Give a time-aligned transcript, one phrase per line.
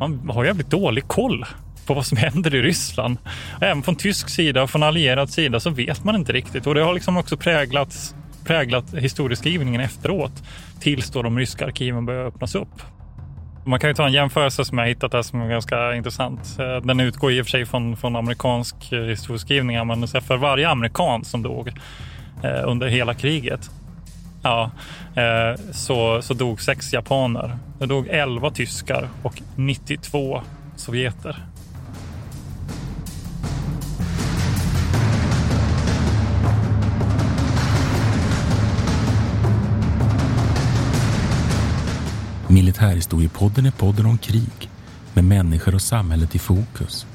[0.00, 1.44] Man har jävligt dålig koll
[1.86, 3.18] på vad som händer i Ryssland.
[3.60, 6.82] Även från tysk sida och från allierad sida så vet man inte riktigt och det
[6.82, 10.32] har liksom också präglat, präglat historieskrivningen efteråt
[10.80, 12.82] tills då de ryska arkiven börjar öppnas upp.
[13.64, 16.56] Man kan ju ta en jämförelse som jag hittat här som är ganska intressant.
[16.58, 20.68] Eh, den utgår i och för sig från, från amerikansk eh, historieskrivning, men för varje
[20.68, 21.68] amerikan som dog
[22.42, 23.70] eh, under hela kriget
[24.42, 24.70] Ja,
[25.72, 27.58] så, så dog sex japaner.
[27.80, 30.42] Det dog 11 tyskar och 92
[30.76, 31.46] sovjeter.
[42.48, 44.70] Militärhistoriepodden är podden om krig
[45.14, 47.06] med människor och samhället i fokus.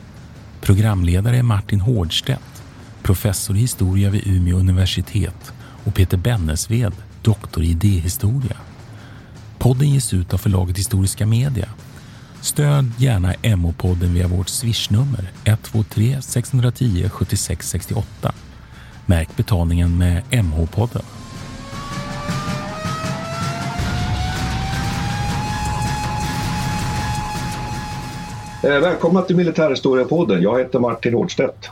[0.61, 2.63] Programledare är Martin Hårdstedt,
[3.03, 8.57] professor i historia vid Umeå universitet och Peter Bennesved, doktor i idéhistoria.
[9.65, 11.69] Podden ges ut av förlaget Historiska Media.
[12.41, 18.33] Stöd gärna MH-podden via vårt swishnummer 123 610 76 68.
[19.05, 21.01] Märk betalningen med MH-podden.
[28.63, 30.41] Eh, välkomna till Militärhistoria-podden.
[30.41, 31.69] Jag heter Martin Hårdstedt.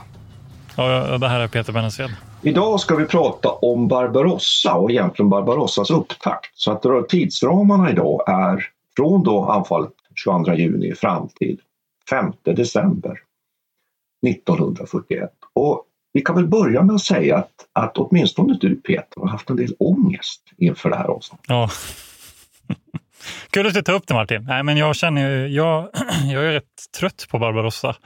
[0.76, 2.10] Ja, det här är Peter Bennesved.
[2.42, 6.50] Idag ska vi prata om Barbarossa och egentligen Barbarossas upptakt.
[6.54, 11.60] Så att tidsramarna idag är från då anfallet 22 juni fram till
[12.10, 13.18] 5 december
[14.26, 15.30] 1941.
[15.52, 19.50] Och vi kan väl börja med att säga att, att åtminstone du Peter har haft
[19.50, 21.46] en del ångest inför det här avsnittet.
[21.48, 21.70] Ja.
[23.50, 24.44] Kul att du tar upp det Martin.
[24.48, 25.88] Nej, men jag känner jag,
[26.32, 26.64] jag är rätt
[26.98, 27.96] trött på Barbarossa.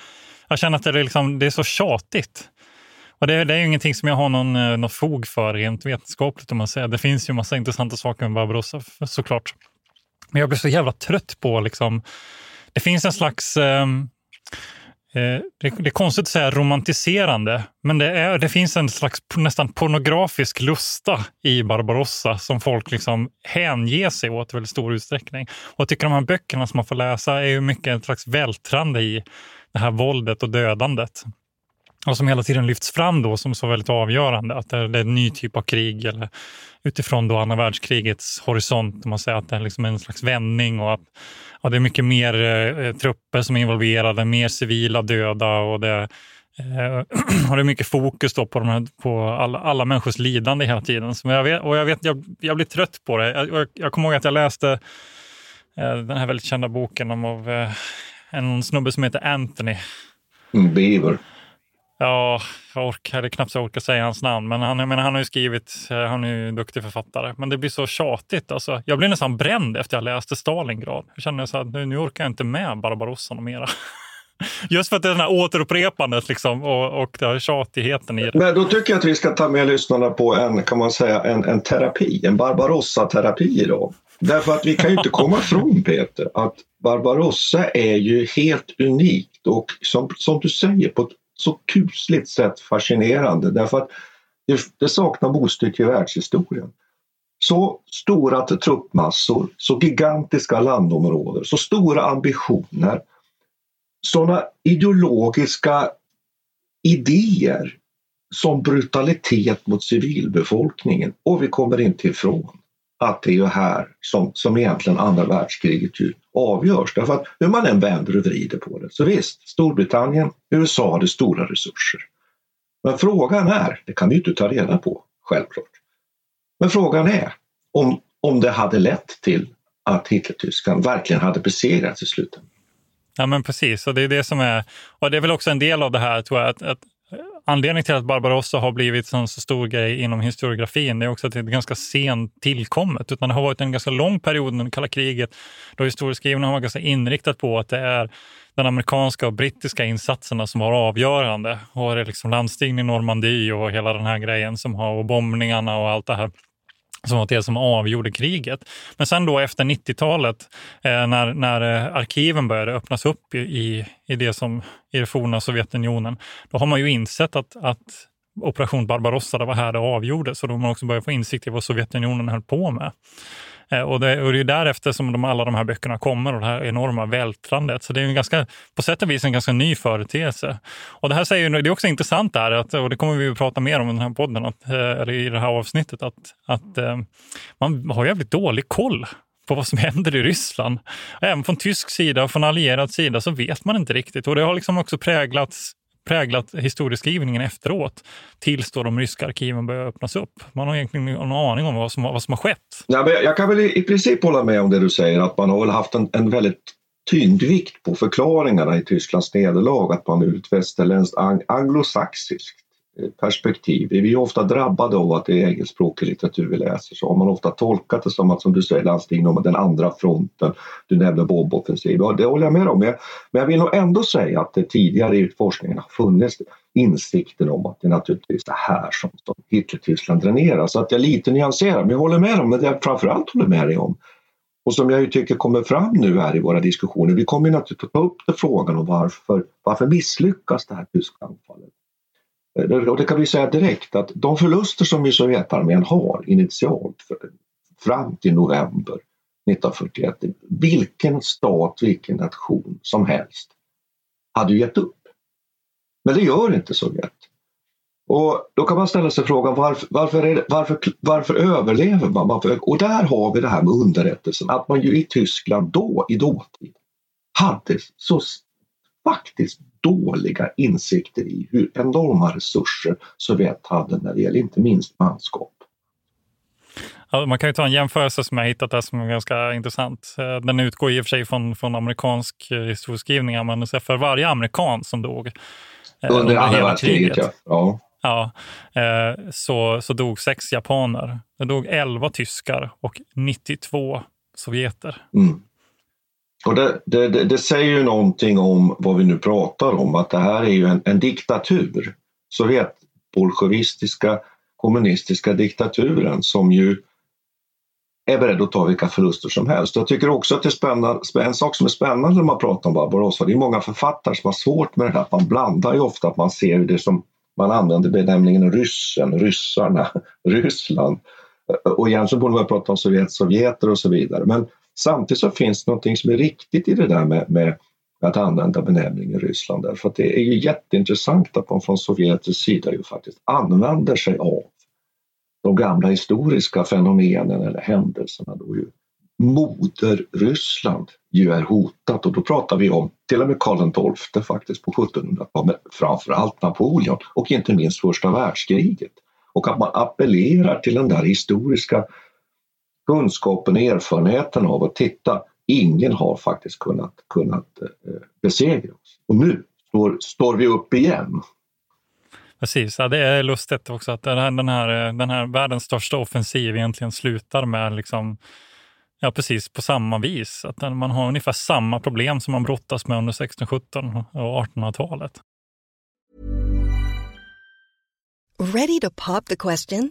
[0.48, 2.48] Jag känner att det är, liksom, det är så tjatigt.
[3.18, 5.86] Och det, det är ju ingenting som jag har någon, eh, någon fog för rent
[5.86, 6.52] vetenskapligt.
[6.52, 6.88] Om man säger.
[6.88, 9.54] Det finns ju massa intressanta saker med Barbarossa såklart.
[10.30, 12.02] Men jag blir så jävla trött på liksom,
[12.72, 14.08] det finns en slags ehm,
[15.14, 19.18] eh, det, det, är konstigt att säga romantiserande, men det, är, det finns en slags
[19.36, 25.46] nästan pornografisk lusta i Barbarossa som folk liksom hänger sig åt i väldigt stor utsträckning.
[25.50, 28.26] Och jag tycker de här böckerna som man får läsa är ju mycket ett slags
[28.26, 29.22] vältrande i
[29.72, 31.24] det här våldet och dödandet
[32.06, 34.54] och som hela tiden lyfts fram då som så väldigt avgörande.
[34.54, 36.28] Att det är, en ny typ av krig eller
[36.84, 39.04] utifrån då andra världskrigets horisont.
[39.04, 41.00] Man säger att det är liksom en slags vändning och att
[41.62, 46.08] ja, det är mycket mer eh, trupper som är involverade, mer civila döda och det,
[46.58, 46.98] eh,
[47.50, 50.80] och det är mycket fokus då på, de här, på alla, alla människors lidande hela
[50.80, 51.14] tiden.
[51.14, 53.30] Så jag vet, och jag, vet, jag, jag blir trött på det.
[53.30, 54.70] Jag, jag kommer ihåg att jag läste
[55.76, 57.70] eh, den här väldigt kända boken om av eh,
[58.30, 59.76] en snubbe som heter Anthony.
[60.54, 61.18] Mm, Beaver.
[62.00, 62.40] Ja,
[62.74, 64.48] jag orkar knappt så jag orkar säga hans namn.
[64.48, 67.34] Men han, jag menar, han har ju skrivit, eh, han är ju en duktig författare.
[67.38, 68.52] Men det blir så tjatigt.
[68.52, 71.04] Alltså, jag blev nästan bränd efter jag läste Stalingrad.
[71.14, 73.66] Jag kände så att nu, nu orkar jag inte med Barbarossa och mera.
[74.70, 78.38] Just för att det är den här återupprepandet liksom, och, och det tjatigheten i det.
[78.38, 81.22] Men då tycker jag att vi ska ta med lyssnarna på en, kan man säga,
[81.22, 83.94] en, en terapi, en Barbarossa-terapi idag.
[84.20, 89.46] Därför att vi kan ju inte komma ifrån Peter att Barbarossa är ju helt unikt
[89.46, 93.90] och som, som du säger på ett så kusligt sätt fascinerande därför att
[94.46, 96.72] det, det saknar motstycke i världshistorien.
[97.38, 103.02] Så stora truppmassor, så gigantiska landområden, så stora ambitioner,
[104.06, 105.90] sådana ideologiska
[106.82, 107.76] idéer
[108.34, 112.57] som brutalitet mot civilbefolkningen och vi kommer inte ifrån
[112.98, 116.94] att det är ju här som, som egentligen andra världskriget ju avgörs.
[116.94, 118.88] Därför att hur man än vänder och vrider på det.
[118.90, 122.00] Så visst, Storbritannien, USA hade stora resurser.
[122.84, 125.70] Men frågan är, det kan vi ju inte ta reda på, självklart.
[126.60, 127.34] Men frågan är
[127.72, 129.54] om, om det hade lett till
[129.84, 132.42] att Hitlertyskland verkligen hade besegrats i slutet.
[133.16, 134.64] Ja men precis, och det är det som är,
[134.98, 136.78] och det är väl också en del av det här tror jag, att, att
[137.48, 141.32] anledningen till att Barbarossa har blivit en så stor grej inom historiografin är också att
[141.32, 143.12] det är ganska sent tillkommet.
[143.12, 145.30] Utan det har varit en ganska lång period under kalla kriget
[145.76, 148.10] då historieskrivarna har varit ganska inriktat på att det är
[148.56, 151.58] den amerikanska och brittiska insatserna som var avgörande.
[151.72, 155.04] Och det är liksom landstigning i Normandie och hela den här grejen som har, och
[155.04, 156.30] bombningarna och allt det här
[157.08, 158.60] som var det som avgjorde kriget.
[158.96, 160.48] Men sen då efter 90-talet,
[160.82, 164.62] eh, när, när eh, arkiven började öppnas upp i, i, i, det som,
[164.92, 166.16] i det forna Sovjetunionen,
[166.50, 168.08] då har man ju insett att, att
[168.40, 170.42] Operation Barbarossa, det var här det avgjordes.
[170.42, 172.92] Och då har man också börjat få insikt i vad Sovjetunionen höll på med.
[173.70, 176.40] Eh, och det, och det är därefter som de, alla de här böckerna kommer och
[176.40, 177.82] det här enorma vältrandet.
[177.82, 180.58] Så det är en ganska, på sätt och vis en ganska ny företeelse.
[180.88, 183.38] Och det här säger, det är också intressant där, att, och det kommer vi att
[183.38, 186.14] prata mer om i den här podden, att, eh, eller i det här avsnittet, att,
[186.46, 186.98] att eh,
[187.60, 189.06] man har jävligt dålig koll
[189.48, 190.78] på vad som händer i Ryssland.
[191.20, 194.26] Även från tysk sida och från allierad sida så vet man inte riktigt.
[194.26, 195.72] Och det har liksom också präglats
[196.08, 198.04] präglat historieskrivningen efteråt
[198.38, 200.32] tills då de ryska arkiven börjar öppnas upp.
[200.52, 202.58] Man har egentligen ingen aning om vad som, vad som har skett.
[202.86, 205.50] Ja, men jag kan väl i princip hålla med om det du säger att man
[205.50, 206.74] har väl haft en, en väldigt
[207.10, 211.16] tyngdvikt på förklaringarna i Tysklands nederlag, att man utvästerländskt ett västerländskt
[211.48, 212.67] anglosaxiskt
[213.20, 213.88] perspektiv.
[213.90, 217.28] Vi är ofta drabbade av att det är engelskspråkig litteratur vi läser så har man
[217.28, 220.52] ofta tolkat det som att, som du säger landsting om den andra fronten,
[220.86, 222.78] du nämnde Bob-offensiv, det håller jag med om.
[222.78, 222.94] Men
[223.30, 226.36] jag vill nog ändå säga att det tidigare i utforskningen har funnits
[226.74, 230.66] insikten om att det är naturligtvis det här som, som Hitler-Tyskland dränerar.
[230.66, 233.30] Så att jag är lite nyanserad, men jag håller med om, men det jag framförallt
[233.30, 233.96] håller med dig om
[234.68, 237.84] och som jag ju tycker kommer fram nu här i våra diskussioner, vi kommer naturligtvis
[237.88, 241.68] att ta upp frågan om varför, varför misslyckas det här tyska anfallet?
[242.88, 247.16] Och det kan vi säga direkt att de förluster som ju Sovjetarmén har initialt för,
[247.78, 248.94] fram till november
[249.50, 250.16] 1941,
[250.48, 253.50] vilken stat, vilken nation som helst
[254.32, 254.94] hade ju gett upp.
[256.04, 257.12] Men det gör inte Sovjet.
[258.08, 262.28] Och då kan man ställa sig frågan varför, varför, det, varför, varför överlever man?
[262.28, 266.06] Varför, och där har vi det här med underrättelsen, att man ju i Tyskland då,
[266.08, 266.76] i dåtid,
[267.38, 268.20] hade så
[269.08, 275.52] faktiskt dåliga insikter i hur enorma resurser Sovjet hade när det gäller inte minst manskap.
[277.10, 280.14] Ja, man kan ju ta en jämförelse som jag hittat där som är ganska intressant.
[280.18, 284.28] Eh, den utgår i och för sig från, från amerikansk eh, historieskrivning, men för varje
[284.28, 285.32] amerikan som dog eh,
[286.10, 287.32] under, under andra världskriget, ja.
[287.44, 287.80] ja.
[288.02, 288.30] Ja,
[289.30, 291.20] så, så dog sex japaner.
[291.38, 294.02] Det dog elva tyskar och 92
[294.34, 295.02] sovjeter.
[295.14, 295.42] Mm.
[296.46, 300.18] Och det, det, det, säger ju någonting om vad vi nu pratar om, att det
[300.18, 301.94] här är ju en, en diktatur.
[302.28, 304.20] Sovjetbolsjevistiska
[304.56, 306.82] kommunistiska diktaturen som ju
[308.06, 309.76] är beredd att ta vilka förluster som helst.
[309.76, 312.70] Jag tycker också att det är spännande, en sak som är spännande när man pratar
[312.70, 315.80] om Barbarossa, det är många författare som har svårt med det här, man blandar ju
[315.80, 317.02] ofta att man ser det som,
[317.36, 319.90] man använder benämningen ryssen, ryssarna,
[320.28, 320.98] Ryssland.
[321.64, 324.24] Och egentligen borde man prata om Sovjet, sovjeter och så vidare.
[324.24, 324.46] Men
[324.78, 327.58] Samtidigt så finns det någonting som är riktigt i det där med, med
[328.00, 332.72] att använda benämningen Ryssland därför att det är ju jätteintressant att man från sovjetisk sida
[332.72, 334.42] ju faktiskt använder sig av
[335.42, 338.66] de gamla historiska fenomenen eller händelserna då ju
[339.18, 344.22] moder Ryssland ju är hotat och då pratar vi om till och med Karl XII
[344.22, 348.92] faktiskt på 1700-talet, men framförallt Napoleon och inte minst första världskriget.
[349.32, 351.84] Och att man appellerar till den där historiska
[352.88, 357.92] kunskapen och erfarenheten av att titta, ingen har faktiskt kunnat, kunnat eh,
[358.22, 359.00] besegra oss.
[359.08, 361.22] Och nu står, står vi upp igen.
[362.40, 365.96] Precis, ja, det är lustigt också att den här, den, här, den här världens största
[365.96, 368.16] offensiv egentligen slutar med liksom,
[369.00, 370.44] ja, precis på samma vis.
[370.44, 375.20] Att man har ungefär samma problem som man brottas med under 16, 17 och 1800-talet.
[378.38, 379.90] Ready to pop the question?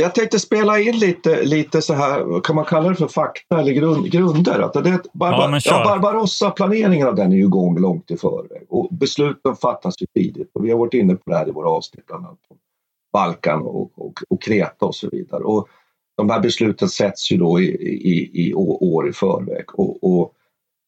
[0.00, 3.72] Jag tänkte spela in lite, lite så här, kan man kalla det för fakta eller
[3.72, 4.60] grund, grunder?
[4.60, 8.88] Att det, Barba, Ja, ja, Barbarossa-planeringen av den är ju igång långt i förväg och
[8.90, 10.50] besluten fattas ju tidigt.
[10.54, 12.38] Och vi har varit inne på det här i våra avsnitt, bland annat
[13.12, 15.42] Balkan och, och, och Kreta och så vidare.
[15.42, 15.68] Och
[16.16, 19.64] de här besluten sätts ju då i, i, i år i förväg.
[19.74, 20.32] Och, och,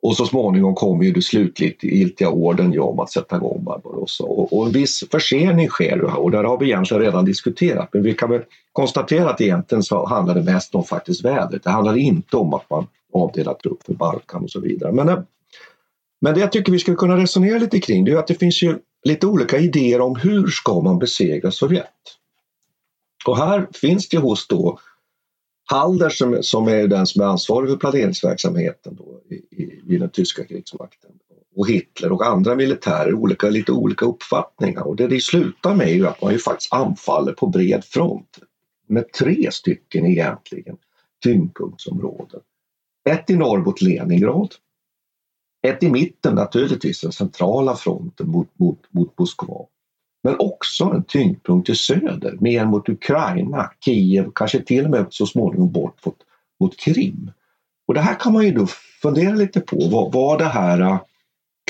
[0.02, 4.24] och så småningom kommer ju det slutgiltiga orden ja, om att sätta igång Barbarossa.
[4.24, 7.88] Och, och en viss försening sker ju här, och där har vi egentligen redan diskuterat.
[7.92, 8.42] Men vi kan väl
[8.72, 11.64] konstatera att egentligen så handlar det mest om faktiskt vädret.
[11.64, 14.92] Det handlar inte om att man avdelar trupp för Balkan och så vidare.
[14.92, 15.18] Men, eh,
[16.20, 18.62] men det jag tycker vi skulle kunna resonera lite kring det är att det finns
[18.62, 21.86] ju lite olika idéer om hur ska man besegra Sovjet.
[23.26, 24.78] Och här finns det hos då
[25.70, 30.10] Halder som, som är den som är ansvarig för planeringsverksamheten då i, i, i den
[30.10, 31.10] tyska krigsmakten
[31.56, 35.94] och Hitler och andra militärer olika, lite olika uppfattningar och det det slutar med är
[35.94, 38.38] ju att man ju faktiskt anfaller på bred front
[38.86, 40.76] med tre stycken egentligen
[41.24, 42.40] tyngdpunktsområden.
[43.08, 44.54] Ett i norr mot Leningrad,
[45.62, 49.66] ett i mitten naturligtvis, den centrala fronten mot, mot, mot Moskva.
[50.22, 55.26] Men också en tyngdpunkt i söder, mer mot Ukraina, Kiev, kanske till och med så
[55.26, 56.16] småningom bort mot,
[56.60, 57.30] mot Krim.
[57.86, 58.66] Och det här kan man ju då
[59.02, 61.00] fundera lite på, var, var det här äh,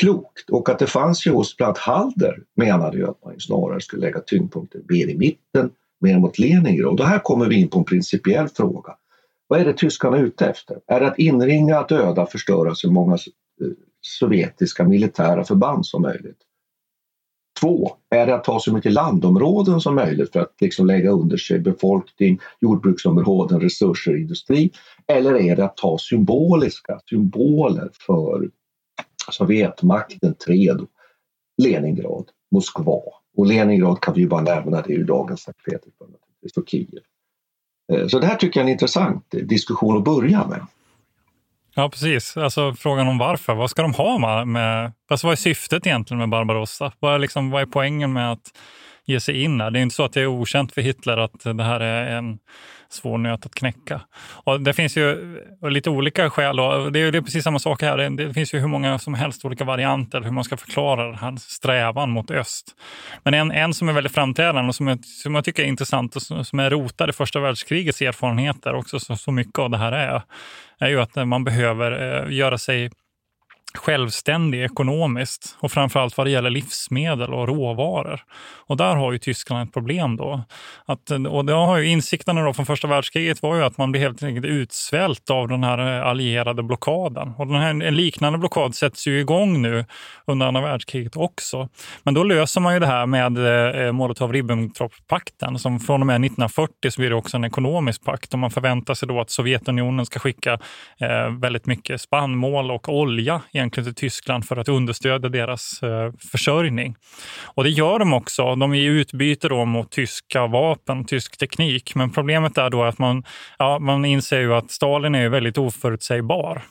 [0.01, 0.51] klokt?
[0.51, 4.07] Och att det fanns ju hos bland annat Halder menade ju att man snarare skulle
[4.07, 7.01] lägga tyngdpunkten mer i mitten, mer mot Leningrad.
[7.01, 8.97] Och här kommer vi in på en principiell fråga.
[9.47, 10.79] Vad är det tyskarna är ute efter?
[10.87, 13.19] Är det att inringa, döda, förstöra så många äh,
[14.01, 16.39] sovjetiska militära förband som möjligt?
[17.61, 21.37] Två, är det att ta så mycket landområden som möjligt för att liksom lägga under
[21.37, 24.71] sig befolkning, jordbruksområden, resurser, industri?
[25.07, 28.51] Eller är det att ta symboliska symboler för
[29.31, 30.87] Sovjetmakten, tre då,
[31.63, 33.01] Leningrad, Moskva.
[33.37, 36.11] Och Leningrad kan vi ju bara nämna, det är ju dagens Sankt Petersburg
[36.57, 37.03] och Kiev.
[37.93, 40.67] Eh, så det här tycker jag är en intressant eh, diskussion att börja med.
[41.75, 42.37] Ja, precis.
[42.37, 43.55] Alltså frågan om varför.
[43.55, 44.49] Vad ska de ha med...
[44.49, 46.93] med alltså, vad är syftet egentligen med Barbarossa?
[46.99, 48.53] Vad är, liksom, vad är poängen med att
[49.11, 49.71] ge sig in här?
[49.71, 52.39] Det är inte så att det är okänt för Hitler att det här är en
[52.93, 54.01] svår nöt att knäcka.
[54.45, 55.37] Och det finns ju
[55.71, 56.61] lite olika skäl.
[56.61, 57.97] Och det, är, det är precis samma sak här.
[57.97, 61.15] Det, det finns ju hur många som helst olika varianter hur man ska förklara den
[61.15, 62.77] här strävan mot öst.
[63.23, 66.17] Men en, en som är väldigt framträdande och som jag, som jag tycker är intressant
[66.17, 69.79] och som, som är rotad i första världskrigets erfarenheter, också så, så mycket av det
[69.79, 70.23] här är,
[70.79, 72.91] är ju att man behöver eh, göra sig
[73.75, 78.21] självständig ekonomiskt och framförallt vad det gäller livsmedel och råvaror.
[78.67, 80.43] Och där har ju Tyskland ett problem då.
[80.87, 84.03] Att, och det har ju insikterna då från första världskriget var ju att man blev
[84.03, 87.33] helt enkelt utsvält av den här allierade blockaden.
[87.39, 89.85] Och den här, en liknande blockad sätts ju igång nu
[90.27, 91.69] under andra världskriget också.
[92.03, 96.91] Men då löser man ju det här med eh, Molotov-Ribbentrop-pakten som från och med 1940
[96.91, 100.19] så blir det också en ekonomisk pakt och man förväntar sig då att Sovjetunionen ska
[100.19, 100.53] skicka
[101.01, 106.97] eh, väldigt mycket spannmål och olja egentligen till Tyskland för att understödja deras eh, försörjning.
[107.45, 108.55] Och det gör de också.
[108.55, 111.95] De är i utbyte då mot tyska vapen, tysk teknik.
[111.95, 113.25] Men problemet är då att man,
[113.59, 116.63] ja, man inser ju att Stalin är väldigt oförutsägbar.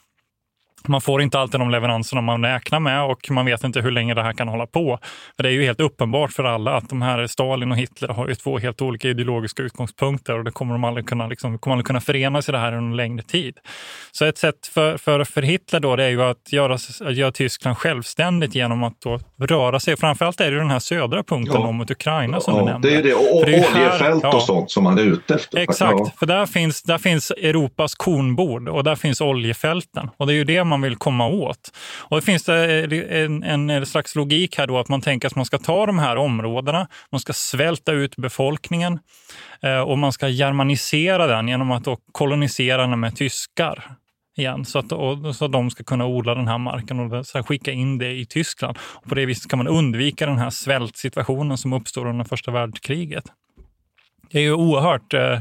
[0.88, 4.13] Man får inte alltid de leveranserna man räknar med och man vet inte hur länge
[4.13, 5.00] det här kan hålla på.
[5.36, 8.27] För det är ju helt uppenbart för alla att de här Stalin och Hitler har
[8.27, 11.88] ju två helt olika ideologiska utgångspunkter och det kommer de aldrig kunna, liksom, kommer aldrig
[11.88, 13.57] kunna förenas i det här under en längre tid.
[14.12, 17.31] Så ett sätt för, för, för Hitler då det är ju att göra, att göra
[17.31, 19.98] Tyskland självständigt genom att då röra sig.
[19.98, 21.67] Framförallt är det den här södra punkten Ja.
[21.67, 22.89] om mot Ukraina som du Ja, nämnde.
[22.89, 23.13] det är det.
[23.13, 24.36] Och För det här- oljefält ja.
[24.36, 25.57] och sånt som man är ute efter.
[25.57, 26.12] Exakt, Ja.
[26.19, 30.09] för där finns, där finns Europas kornbord och där finns oljefälten.
[30.17, 31.71] Och det är ju det man vill komma åt.
[31.97, 35.35] Och det finns det en, en, en slags logik här då att man tänker att
[35.35, 38.99] man ska ta de här områdena, man ska svälta ut befolkningen
[39.61, 43.95] eh, och man ska germanisera den genom att då kolonisera den med tyskar
[44.38, 47.38] igen så att, och, så att de ska kunna odla den här marken och så
[47.38, 48.77] här, skicka in det i Tyskland.
[48.81, 53.23] Och på det viset kan man undvika den här svältsituationen som uppstår under första världskriget.
[54.31, 55.39] Det är ju oerhört eh,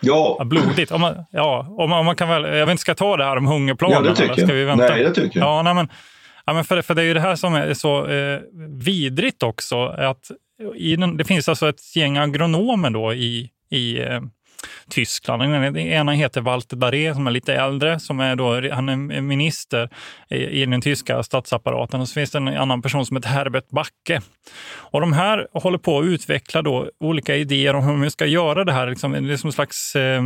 [0.00, 0.44] Ja.
[0.44, 0.92] blodigt.
[0.92, 3.16] Om man, ja, om man, om man kan väl, jag vet inte, ska jag ta
[3.16, 4.04] det här om hungerplanen?
[4.04, 4.58] Ja, det tycker eller ska jag.
[4.58, 4.88] vi vänta?
[4.88, 5.48] Nej, det tycker jag.
[5.48, 5.88] Ja, nej, men,
[6.46, 8.40] ja, men för, för det är ju det här som är så eh,
[8.78, 9.84] vidrigt också.
[9.86, 10.30] Att
[10.76, 14.20] i den, det finns alltså ett gäng agronomer då i, i, eh,
[14.90, 15.42] Tyskland.
[15.42, 19.90] Den ena heter Walter Daré som är lite äldre, som är då, han är minister
[20.28, 22.00] i, i den tyska statsapparaten.
[22.00, 24.20] Och så finns det en annan person som heter Herbert Backe.
[24.68, 28.64] Och de här håller på att utveckla då olika idéer om hur man ska göra
[28.64, 28.90] det här.
[28.90, 30.22] Liksom, det är som en slags eh,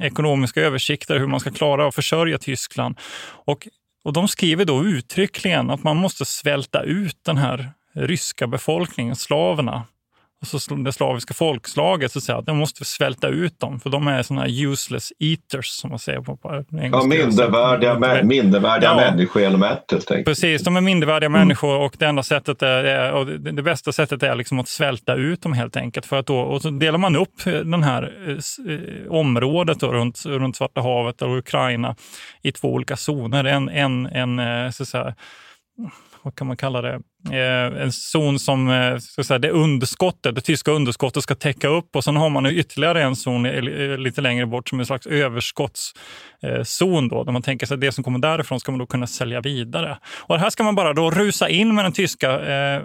[0.00, 2.98] ekonomiska översikter hur man ska klara att försörja Tyskland.
[3.44, 3.68] Och,
[4.04, 9.84] och de skriver då uttryckligen att man måste svälta ut den här ryska befolkningen, slaverna,
[10.42, 14.22] alltså det slaviska folkslaget, så säga, att de måste svälta ut dem, för de är
[14.22, 16.98] såna useless eaters, som man säger på, på engelska.
[16.98, 18.96] Ja, mindervärdiga, mä, mindervärdiga ja.
[18.96, 20.24] människor helt enkelt.
[20.24, 21.40] Precis, de är mindervärdiga mm.
[21.40, 25.14] människor och det enda sättet är, och det, det bästa sättet är liksom att svälta
[25.14, 26.06] ut dem helt enkelt.
[26.06, 30.56] För att då, och så delar man upp det här eh, området då, runt, runt
[30.56, 31.96] Svarta havet och Ukraina
[32.42, 33.44] i två olika zoner.
[33.44, 35.14] En, en, en eh, så att säga,
[36.22, 37.00] vad kan man kalla det, eh,
[37.30, 41.96] Eh, en zon som eh, ska säga, det underskottet, det tyska underskottet ska täcka upp.
[41.96, 43.42] Och sen har man ytterligare en zon
[44.02, 47.92] lite längre bort som en slags överskottszon eh, då, där man tänker sig att det
[47.92, 49.98] som kommer därifrån ska man då kunna sälja vidare.
[50.20, 52.82] Och här ska man bara då rusa in med den tyska eh,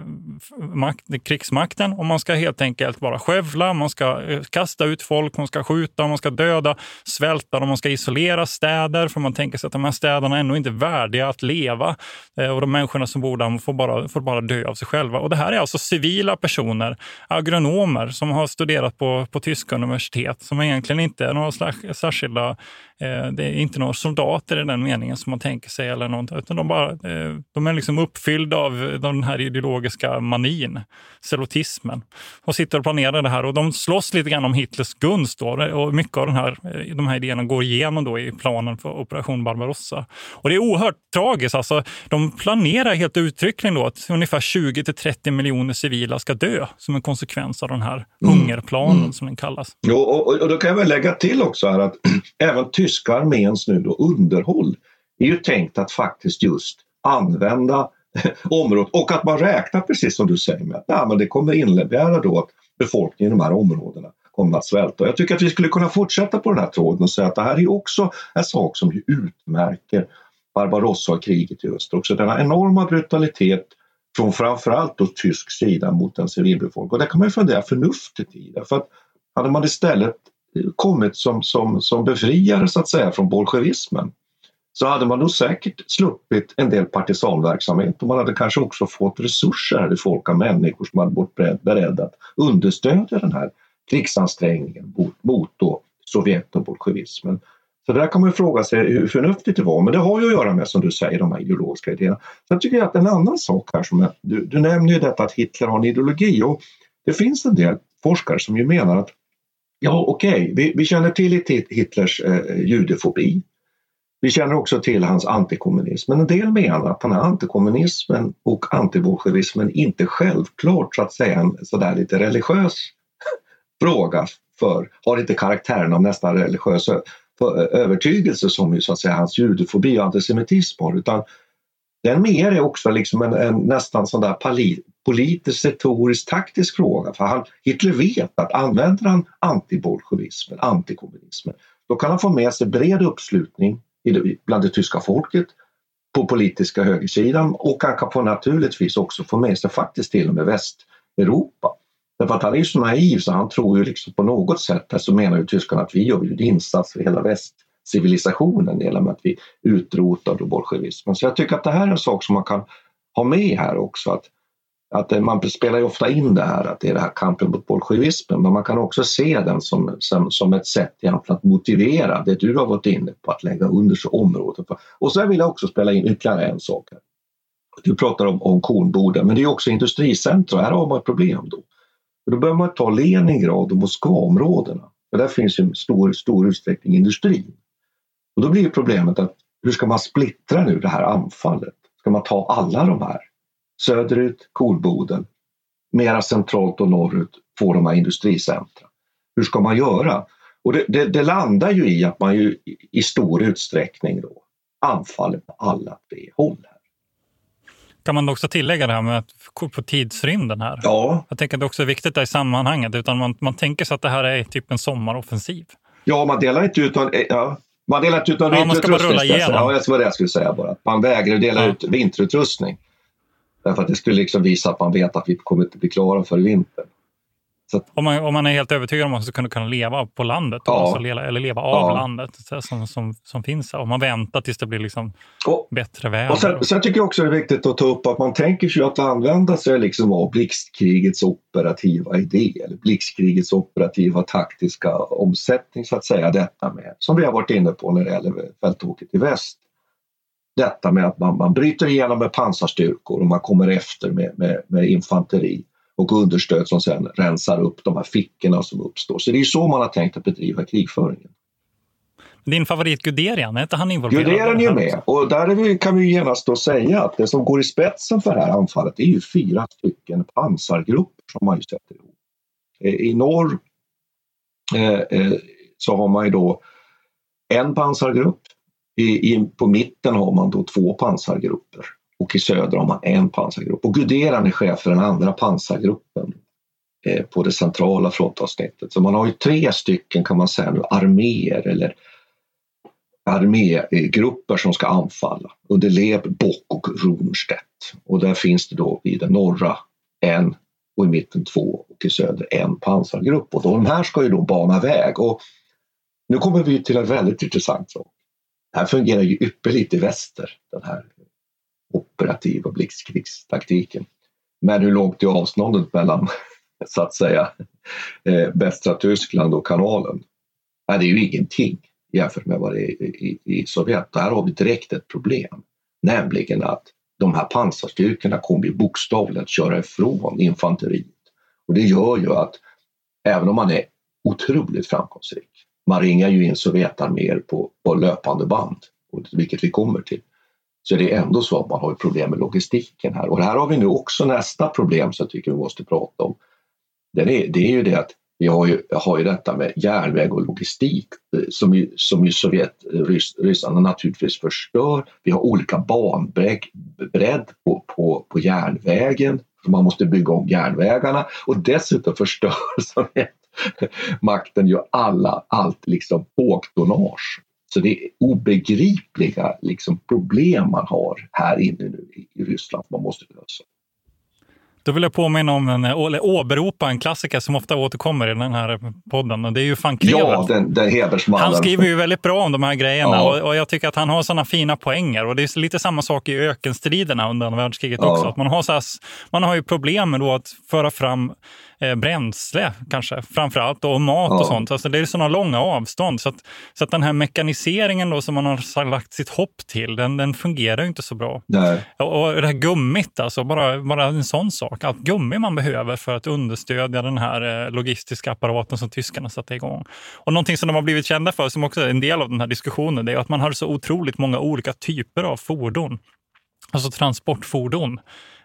[0.74, 1.92] makt, krigsmakten.
[1.92, 5.64] Och man ska helt enkelt bara skövla, man ska eh, kasta ut folk, man ska
[5.64, 9.72] skjuta, man ska döda, svälta och man ska isolera städer för man tänker sig att
[9.72, 11.96] de här städerna är ändå inte värdiga att leva.
[12.40, 15.18] Eh, och de människorna som bor där får bara, får bara dö av sig själva.
[15.18, 16.96] Och det här är alltså civila personer,
[17.28, 21.52] agronomer som har studerat på, på tyska universitet som egentligen inte är några
[21.94, 22.56] särskilda
[23.00, 26.32] Eh, det är inte några soldater i den meningen som man tänker sig, eller något,
[26.32, 30.80] utan de, bara, eh, de är liksom uppfyllda av den här ideologiska manin,
[31.20, 32.02] celotismen,
[32.44, 33.44] och sitter och planerar det här.
[33.44, 36.96] Och de slåss lite grann om Hitlers gunst då, och mycket av den här, eh,
[36.96, 40.06] de här idéerna går igenom då i planen för Operation Barbarossa.
[40.32, 41.54] Och det är oerhört tragiskt.
[41.54, 46.66] Alltså, de planerar helt uttryckligen då att ungefär 20 till 30 miljoner civila ska dö
[46.76, 48.34] som en konsekvens av den här mm.
[48.34, 49.12] hungerplanen mm.
[49.12, 49.68] som den kallas.
[49.86, 51.94] Jo, och, och då kan jag väl lägga till också här att
[52.38, 54.76] även tyska arméns nu då underhåll
[55.18, 57.90] är ju tänkt att faktiskt just använda
[58.50, 61.52] området och att man räknar precis som du säger med att ja, men det kommer
[61.52, 62.48] innebära då att
[62.78, 65.06] befolkningen i de här områdena kommer att svälta.
[65.06, 67.42] Jag tycker att vi skulle kunna fortsätta på den här tråden och säga att det
[67.42, 70.06] här är också en sak som utmärker
[70.54, 71.98] Barbarossa och kriget i öster.
[71.98, 73.66] Också denna enorma brutalitet
[74.16, 76.90] från framförallt då tysk sida mot en civilbefolkning.
[76.90, 78.52] Och det kan man ju fundera förnuftet i.
[78.54, 78.88] Därför att
[79.34, 80.16] hade man istället
[80.76, 84.12] kommit som, som, som befriare så att säga från bolsjevismen
[84.72, 89.20] så hade man nog säkert sluppit en del partisanverksamhet och man hade kanske också fått
[89.20, 93.50] resurser i folk av människor som hade varit beredda att understödja den här
[93.90, 97.40] krigsansträngningen mot, mot då Sovjet och bolsjevismen.
[97.88, 100.32] Så där kan man fråga sig hur förnuftigt det var, men det har ju att
[100.32, 102.20] göra med som du säger de här ideologiska idéerna.
[102.48, 105.22] Sen tycker jag att en annan sak här som är, du, du nämner ju detta
[105.22, 106.60] att Hitler har en ideologi och
[107.06, 109.08] det finns en del forskare som ju menar att
[109.78, 110.54] Ja, okej, okay.
[110.54, 113.42] vi, vi, känner till Hitlers eh, judefobi.
[114.20, 118.74] Vi känner också till hans antikommunism, men en del menar att den här antikommunismen och
[118.74, 122.74] antibolsjevismen inte självklart så att säga en sådär lite religiös
[123.82, 124.26] fråga
[124.58, 126.88] för, har inte karaktären av nästan religiös
[127.72, 131.22] övertygelse som ju så att säga hans judefobi och antisemitism har, utan
[132.02, 134.36] den mer är också liksom en, en nästan sån där
[135.04, 137.12] politisk, retorisk, taktisk fråga.
[137.12, 141.54] För han, Hitler vet att använder han antibolsjevismen, antikommunismen,
[141.88, 143.82] då kan han få med sig bred uppslutning
[144.46, 145.46] bland det tyska folket
[146.14, 150.34] på politiska högersidan och han kan få naturligtvis också få med sig faktiskt till och
[150.34, 151.68] med Västeuropa.
[152.18, 155.14] Därför att han är så naiv så han tror ju liksom på något sätt, så
[155.14, 159.36] menar ju tyskarna att vi gör ju en insats för hela västcivilisationen genom att vi
[159.62, 161.14] utrotar bolsjevismen.
[161.14, 162.64] Så jag tycker att det här är en sak som man kan
[163.14, 164.10] ha med här också.
[164.10, 164.24] Att,
[164.94, 167.50] att eh, man spelar ju ofta in det här att det är den här kampen
[167.50, 170.94] mot bolsjevismen men man kan också se den som, som, som ett sätt
[171.28, 174.66] att motivera det du har varit inne på att lägga under sig området.
[174.98, 176.88] Och så vill jag också spela in ytterligare en sak.
[176.90, 177.00] Här.
[177.84, 180.60] Du pratar om, om Kornboden men det är också industricentrum.
[180.60, 181.62] här har man ett problem då.
[182.30, 184.90] Då behöver man ta Leningrad och Moskvaområdena.
[185.10, 187.44] För där finns ju stor, stor utsträckning industri.
[188.36, 191.74] Och då blir problemet att hur ska man splittra nu det här anfallet?
[192.00, 193.20] Ska man ta alla de här?
[193.82, 195.26] Söderut, Kolboden,
[195.92, 198.88] mera centralt och norrut få de här industricentra.
[199.36, 200.26] Hur ska man göra?
[200.64, 202.58] Och det, det, det, landar ju i att man ju
[202.92, 204.42] i stor utsträckning då
[204.80, 206.66] anfaller på alla tre håll.
[206.70, 206.77] Här.
[208.08, 210.80] Kan man också tillägga det här med att på tidsrymden här?
[210.82, 211.26] Ja.
[211.28, 214.02] Jag tänker att det också är viktigt i sammanhanget, utan man, man tänker sig att
[214.02, 215.66] det här är typ en sommaroffensiv.
[216.04, 217.56] Ja, man delar inte ut någon, ja,
[217.88, 219.24] man delar inte ut någon ja, man ska bara rulla.
[219.24, 220.76] Ja, det var det jag skulle säga bara.
[220.84, 221.70] Man vägrar dela ja.
[221.70, 222.78] ut vinterutrustning.
[223.64, 226.24] Därför att det skulle liksom visa att man vet att vi kommer inte bli klara
[226.24, 226.86] för vintern.
[227.76, 230.22] Att, om, man, om man är helt övertygad om att man ska kunna, leva på
[230.22, 230.80] landet, ja.
[230.80, 231.94] alltså leva, eller leva av ja.
[231.94, 233.80] landet som, som, som finns här.
[233.80, 235.12] Om man väntar tills det blir liksom
[235.46, 236.30] och, bättre väder.
[236.30, 238.68] Och sen, sen, tycker jag också det är viktigt att ta upp att man tänker
[238.68, 245.96] sig att använda sig liksom av blixtkrigets operativa idé, eller blixtkrigets operativa taktiska omsättning så
[245.96, 246.30] att säga.
[246.30, 249.58] Detta med, som vi har varit inne på när det gäller fältåket i väst.
[250.56, 254.62] Detta med att man, man bryter igenom med pansarstyrkor och man kommer efter med, med,
[254.68, 255.64] med infanteri
[255.98, 259.18] och understöd som sen rensar upp de här fickorna som uppstår.
[259.18, 261.30] Så det är så man har tänkt att bedriva krigföringen.
[262.44, 264.24] Din favorit Guderian, är inte han involverad?
[264.24, 267.60] Guderian är med och där vi, kan vi genast då säga att det som går
[267.60, 271.94] i spetsen för det här anfallet är ju fyra stycken pansargrupper som man ju sätter
[271.94, 272.14] ihop.
[272.80, 273.58] Eh, I norr
[274.74, 275.32] eh, eh,
[275.78, 276.62] så har man ju då
[277.54, 278.40] en pansargrupp.
[278.96, 283.30] I, i, på mitten har man då två pansargrupper och i söder har man en
[283.30, 283.84] pansargrupp.
[283.84, 286.34] Och Guderan är chef för den andra pansargruppen
[287.06, 288.92] eh, på det centrala frontavsnittet.
[288.92, 291.94] Så man har ju tre stycken kan man säga nu arméer eller
[293.30, 297.94] armégrupper som ska anfalla under Leb, Bock och Runstedt.
[298.04, 299.78] Och där finns det då i den norra
[300.20, 300.56] en
[300.96, 303.54] och i mitten två och i söder en pansargrupp.
[303.54, 305.18] Och de här ska ju då bana väg.
[305.18, 305.40] Och
[306.28, 308.12] nu kommer vi till en väldigt intressant sak.
[308.72, 311.04] Det här fungerar ju ypperligt i väster, den här
[311.92, 314.06] operativa blixtkrigstaktiken.
[314.60, 316.28] Men hur långt är avståndet mellan
[316.86, 317.52] så att säga
[318.24, 320.24] eh, västra Tyskland och kanalen?
[320.88, 321.78] Nej, det är ju ingenting
[322.12, 324.12] jämfört med vad det är i, i, Sovjet.
[324.12, 325.62] Där har vi direkt ett problem,
[326.02, 326.82] nämligen att
[327.18, 331.06] de här pansarstyrkorna kommer ju bokstavligen att köra ifrån infanteriet.
[331.68, 332.54] Och det gör ju att
[333.24, 333.84] även om man är
[334.24, 335.50] otroligt framgångsrik,
[335.86, 338.76] man ringar ju in Sovjetarméer på, på löpande band,
[339.32, 340.20] vilket vi kommer till,
[340.88, 343.28] så är det ändå så att man har problem med logistiken här.
[343.28, 346.34] Och här har vi nu också nästa problem som jag tycker vi måste prata om.
[347.12, 350.32] Det är, det är ju det att vi har ju, har ju detta med järnväg
[350.32, 355.04] och logistik eh, som ju, som ju Sovjet, eh, rys, ryssarna naturligtvis förstör.
[355.22, 359.40] Vi har olika banbredd på, på, på järnvägen.
[359.66, 362.54] Man måste bygga om järnvägarna och dessutom förstör
[362.94, 363.34] Sovjet
[364.22, 367.42] makten ju alla, allt liksom tågtonnage
[367.78, 373.02] så det är obegripliga liksom, problem man har här inne nu i, Ryssland som man
[373.02, 373.64] måste lösa.
[374.82, 378.54] Då vill jag påminna om en, eller åberopa en klassiker som ofta återkommer i den
[378.54, 379.44] här podden.
[379.44, 380.20] Och det är ju van Kleven.
[380.20, 381.44] Ja, den, den hedersmannen.
[381.44, 383.40] Han skriver ju väldigt bra om de här grejerna ja.
[383.40, 385.26] och, och, jag tycker att han har sådana fina poänger.
[385.26, 388.12] Och det är lite samma sak i ökenstriderna under andra världskriget ja.
[388.12, 388.26] också.
[388.26, 388.82] Att man, har så här,
[389.30, 391.32] man har ju problem med att föra fram
[391.80, 394.38] eh, bränsle kanske, framför allt, och mat ja.
[394.38, 394.70] och sånt.
[394.70, 396.20] Alltså, det är sådana långa avstånd.
[396.20, 396.34] Så att,
[396.74, 400.34] så att den här mekaniseringen då som man har lagt sitt hopp till, den, den
[400.34, 401.42] fungerar inte så bra.
[401.46, 401.80] Nej.
[401.98, 404.84] Och, och det här gummit, alltså, bara, bara en sån sak.
[404.84, 409.54] Allt gummi man behöver för att understödja den här eh, logistiska apparaten som tyskarna satte
[409.54, 409.84] igång.
[410.24, 412.40] Och någonting som de har blivit kända för, som också är en del av den
[412.40, 415.98] här diskussionen, det är att man har så otroligt många olika typer av fordon.
[416.72, 418.00] Alltså transportfordon.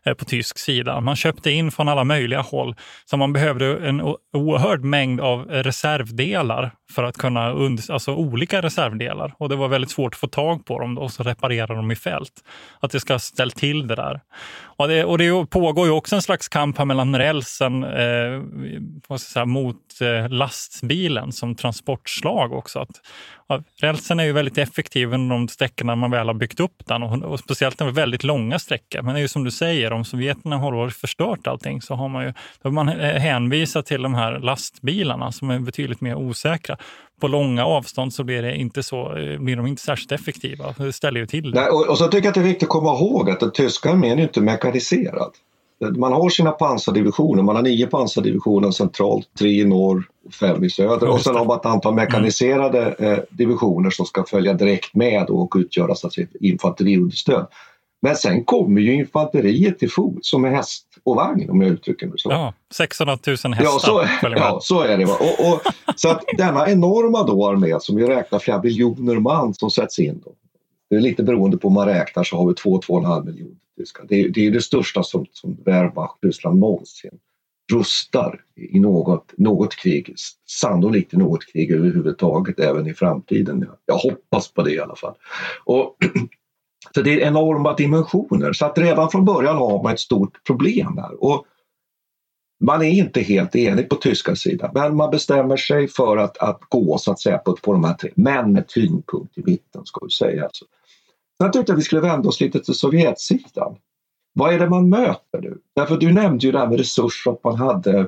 [0.05, 1.01] Eh, på tysk sida.
[1.01, 2.75] Man köpte in från alla möjliga håll.
[3.05, 4.01] Så man behövde en
[4.33, 7.55] oerhörd mängd av reservdelar för att kunna,
[7.89, 9.33] alltså olika reservdelar.
[9.37, 11.95] Och det var väldigt svårt att få tag på dem och så reparera dem i
[11.95, 12.43] fält.
[12.79, 14.21] Att det ska ställa till det där.
[14.83, 19.45] Ja, det, och det pågår ju också en slags kamp här mellan rälsen eh, säga,
[19.45, 22.79] mot eh, lastbilen som transportslag också.
[22.79, 23.01] Att,
[23.47, 27.03] ja, rälsen är ju väldigt effektiv under de sträckorna man väl har byggt upp den
[27.03, 29.01] och, och speciellt när det är väldigt långa sträckor.
[29.01, 32.23] Men det är ju som du säger, om sovjeterna har förstört allting så har man
[32.23, 36.77] ju, då man hänvisat till de här lastbilarna som är betydligt mer osäkra
[37.23, 40.73] på långa avstånd så blir, det inte så, eh, blir de inte särskilt effektiva.
[40.77, 41.53] Det ställer ju till.
[41.53, 43.51] Nej, och, och, så tycker jag att det är viktigt att komma ihåg att den
[43.51, 45.31] tyska armén är inte mekaniserad.
[45.97, 50.03] Man har sina pansardivisioner, man har nio pansardivisioner centralt, tre i norr,
[50.39, 54.53] fem i söder och sen har man ett antal mekaniserade eh, divisioner som ska följa
[54.53, 57.47] direkt med och utgöra så att säga, infanteriunderstöd.
[58.03, 62.07] Men sen kommer ju infanteriet till fot som är häst och vagn om jag uttrycker
[62.07, 62.31] mig så.
[62.31, 63.53] Ja, 600 000 hästar.
[63.63, 65.05] Ja, så, ja, så är det.
[65.05, 65.61] Och, och,
[65.95, 70.21] så att denna enorma då armé som vi räknar flera biljoner man som sätts in.
[70.25, 70.31] Då.
[70.89, 74.05] Det är lite beroende på om man räknar så har vi 2-2,5 miljoner tyskar.
[74.09, 77.19] Det, det är det största som, som Wehrmacht, Ryssland någonsin
[77.71, 80.13] rustar i något, något krig,
[80.45, 83.69] sannolikt i något krig överhuvudtaget även i framtiden.
[83.85, 85.13] Jag hoppas på det i alla fall.
[85.65, 85.97] Och
[86.91, 90.95] Så det är enorma dimensioner så att redan från början har man ett stort problem
[90.95, 91.23] där.
[91.23, 91.45] Och
[92.63, 96.59] man är inte helt enig på tyska sidan men man bestämmer sig för att, att
[96.69, 100.05] gå så att säga på, på de här tre, men med tyngdpunkt i mitten ska
[100.05, 100.43] vi säga.
[100.43, 100.65] Alltså.
[101.41, 103.75] Sen tyckte jag vi skulle vända oss lite till Sovjetsidan.
[104.33, 105.57] Vad är det man möter nu?
[105.75, 107.99] Därför du nämnde ju det här med resurser, att man hade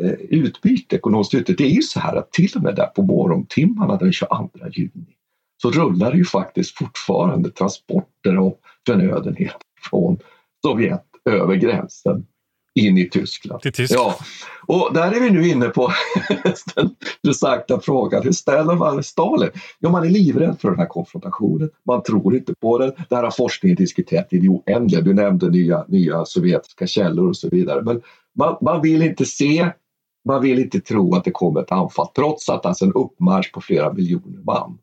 [0.00, 1.62] eh, utbyte, ekonomiskt utbyte.
[1.62, 5.17] Det är ju så här att till och med där på morgontimmarna den 22 juni
[5.62, 8.54] så rullar det ju faktiskt fortfarande transporter av
[8.86, 10.18] förnödenheter från
[10.62, 12.26] Sovjet över gränsen
[12.74, 13.62] in i Tyskland.
[13.62, 14.06] Till Tyskland.
[14.06, 14.18] Ja.
[14.66, 15.92] Och där är vi nu inne på
[16.74, 16.90] den
[17.24, 19.50] intressanta frågan, hur ställer man Stalin?
[19.78, 22.92] Ja, man är livrädd för den här konfrontationen, man tror inte på den.
[23.08, 27.36] Det här har forskningen diskuterat i det oändliga, du nämnde nya, nya sovjetiska källor och
[27.36, 27.82] så vidare.
[27.82, 28.02] Men
[28.38, 29.70] man, man vill inte se,
[30.24, 33.60] man vill inte tro att det kommer ett anfall trots att alltså en uppmarsch på
[33.60, 34.78] flera miljoner man.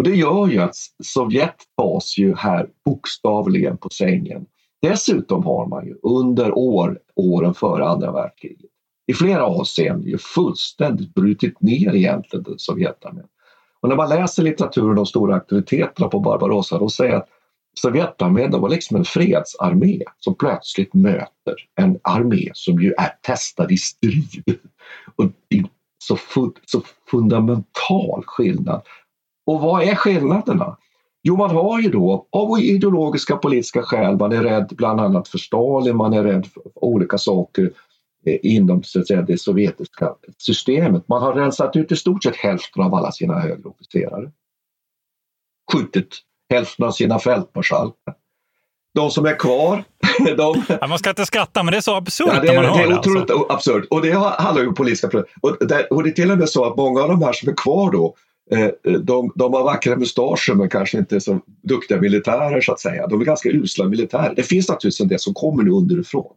[0.00, 4.46] Och det gör ju att Sovjet tas ju här bokstavligen på sängen.
[4.82, 8.70] Dessutom har man ju under år, åren före andra världskriget
[9.06, 13.26] i flera avseenden ju fullständigt brutit ner egentligen Sovjetarmén.
[13.80, 17.28] Och när man läser litteraturen de stora aktiviteterna på Barbarossa då säger att
[17.74, 23.76] Sovjetarmén var liksom en fredsarmé som plötsligt möter en armé som ju är testad i
[23.76, 24.58] strid.
[25.16, 25.24] Och
[26.04, 28.82] så, fu så fundamental skillnad.
[29.46, 30.76] Och vad är skillnaderna?
[31.22, 35.38] Jo, man har ju då av ideologiska politiska skäl, man är rädd bland annat för
[35.38, 37.70] Stalin, man är rädd för olika saker
[38.26, 41.08] eh, inom så att säga, det sovjetiska systemet.
[41.08, 44.30] Man har rensat ut i stort sett hälften av alla sina högre officerare.
[45.72, 46.18] Skjutit
[46.50, 48.14] hälften av sina fältmarskalkar.
[48.94, 49.84] De som är kvar,
[50.36, 50.62] de...
[50.80, 52.78] Ja, man ska inte skratta, men det är så absurt ja, det, när man hör
[52.78, 52.82] det.
[52.82, 52.98] är det.
[52.98, 53.52] otroligt Alltså.
[53.52, 53.86] absurt.
[53.90, 55.28] Och det handlar ju om politiska problem.
[55.40, 57.48] Och det, och det är till och med så att många av de här som
[57.48, 58.14] är kvar då,
[58.52, 62.80] Eh, eh, de, de har vackra mustascher men kanske inte så duktiga militärer så att
[62.80, 63.06] säga.
[63.06, 64.34] De är ganska usla militärer.
[64.34, 66.36] Det finns naturligtvis en del som kommer nu underifrån.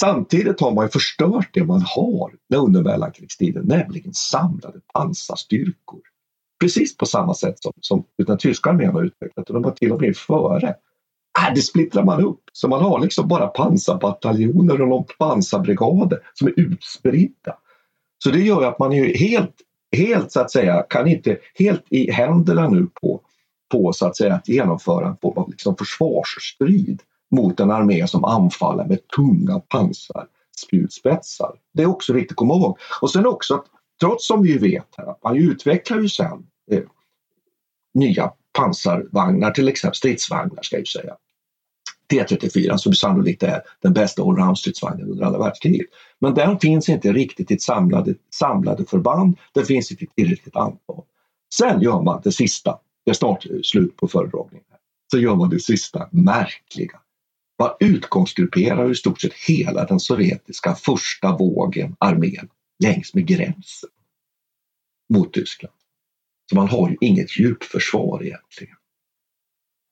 [0.00, 6.00] Samtidigt har man förstört det man har under mellankrigstiden, nämligen samlade pansarstyrkor.
[6.60, 9.92] Precis på samma sätt som, som den tyska armén har utvecklat och de var till
[9.92, 10.68] och med före.
[11.38, 16.48] Äh, det splittrar man upp, så man har liksom bara pansarbataljoner och någon pansarbrigader som
[16.48, 17.56] är utspridda.
[18.24, 19.54] Så det gör att man är helt,
[19.94, 23.20] helt så att säga, kan inte helt i händerna nu på,
[23.72, 28.24] på så att säga att genomföra en form av liksom försvarsstrid mot en armé som
[28.24, 31.52] anfaller med tunga pansarspjutspetsar.
[31.72, 32.78] Det är också viktigt att komma ihåg.
[33.00, 33.64] Och sen också att
[34.00, 36.82] trots som vi vet här, att man utvecklar ju sen eh,
[37.94, 41.16] nya pansarvagnar, till exempel stridsvagnar ska jag ju säga.
[42.12, 45.86] T34 som sannolikt är den bästa allround-stridsvagnen under andra världskriget.
[46.24, 50.56] Men den finns inte riktigt i ett samlade, samlade förband, den finns inte i tillräckligt
[50.56, 51.04] antal.
[51.54, 54.66] Sen gör man det sista, det är snart slut på föredragningen,
[55.10, 57.00] så gör man det sista märkliga.
[57.58, 62.48] Man utgångsgrupperar i stort sett hela den sovjetiska första vågen armén
[62.82, 63.90] längs med gränsen
[65.14, 65.74] mot Tyskland.
[66.50, 68.73] Så man har ju inget djupförsvar egentligen.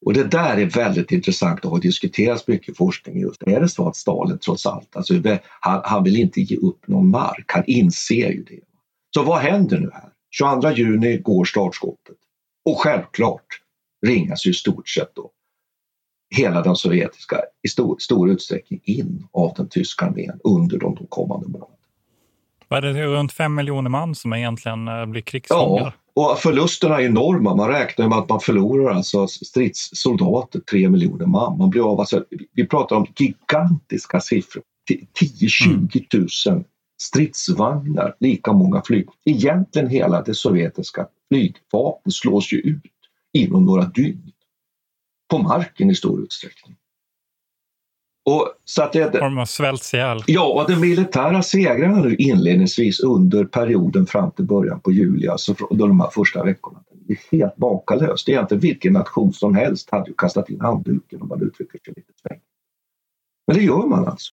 [0.04, 3.42] Och det där är väldigt intressant och har diskuterats mycket i forskning just.
[3.42, 5.14] Är det så att Stalin trots allt, alltså,
[5.60, 8.60] han, han vill inte ge upp någon mark, han inser ju det.
[9.14, 10.08] Så vad händer nu här?
[10.30, 12.16] 22 juni går startskottet.
[12.64, 13.46] Och självklart
[14.06, 15.30] ringas ju i stort sett då
[16.36, 21.06] hela den sovjetiska i stor, stor utsträckning in av den tyska armén under de, de
[21.06, 21.76] kommande månaderna.
[22.68, 25.84] Vad är det runt fem miljoner man som egentligen eh, blir krigsfångar?
[25.84, 27.54] Ja, och förlusterna är enorma.
[27.54, 31.58] Man räknar med att man förlorar alltså stridssoldater, tre miljoner man.
[31.58, 34.62] man blir av, alltså, vi pratar om gigantiska siffror.
[35.20, 36.64] 10-20 000
[37.02, 39.08] stridsvagnar, lika många flyg.
[39.24, 42.82] Egentligen hela det sovjetiska flygvapnet slås ju ut
[43.32, 44.32] inom några dygn.
[45.30, 46.76] På marken i stor utsträckning.
[48.24, 50.22] Och så att det, De har svälts ihjäl.
[50.26, 55.54] Ja, och de militära segrarna nu inledningsvis under perioden fram till början på juli, alltså
[55.70, 58.28] under de här första veckorna, det är helt makalöst.
[58.28, 62.12] Egentligen vilken nation som helst hade ju kastat in handduken om man uttrycker sig lite
[62.18, 62.42] strängt.
[63.46, 64.32] Men det gör man alltså.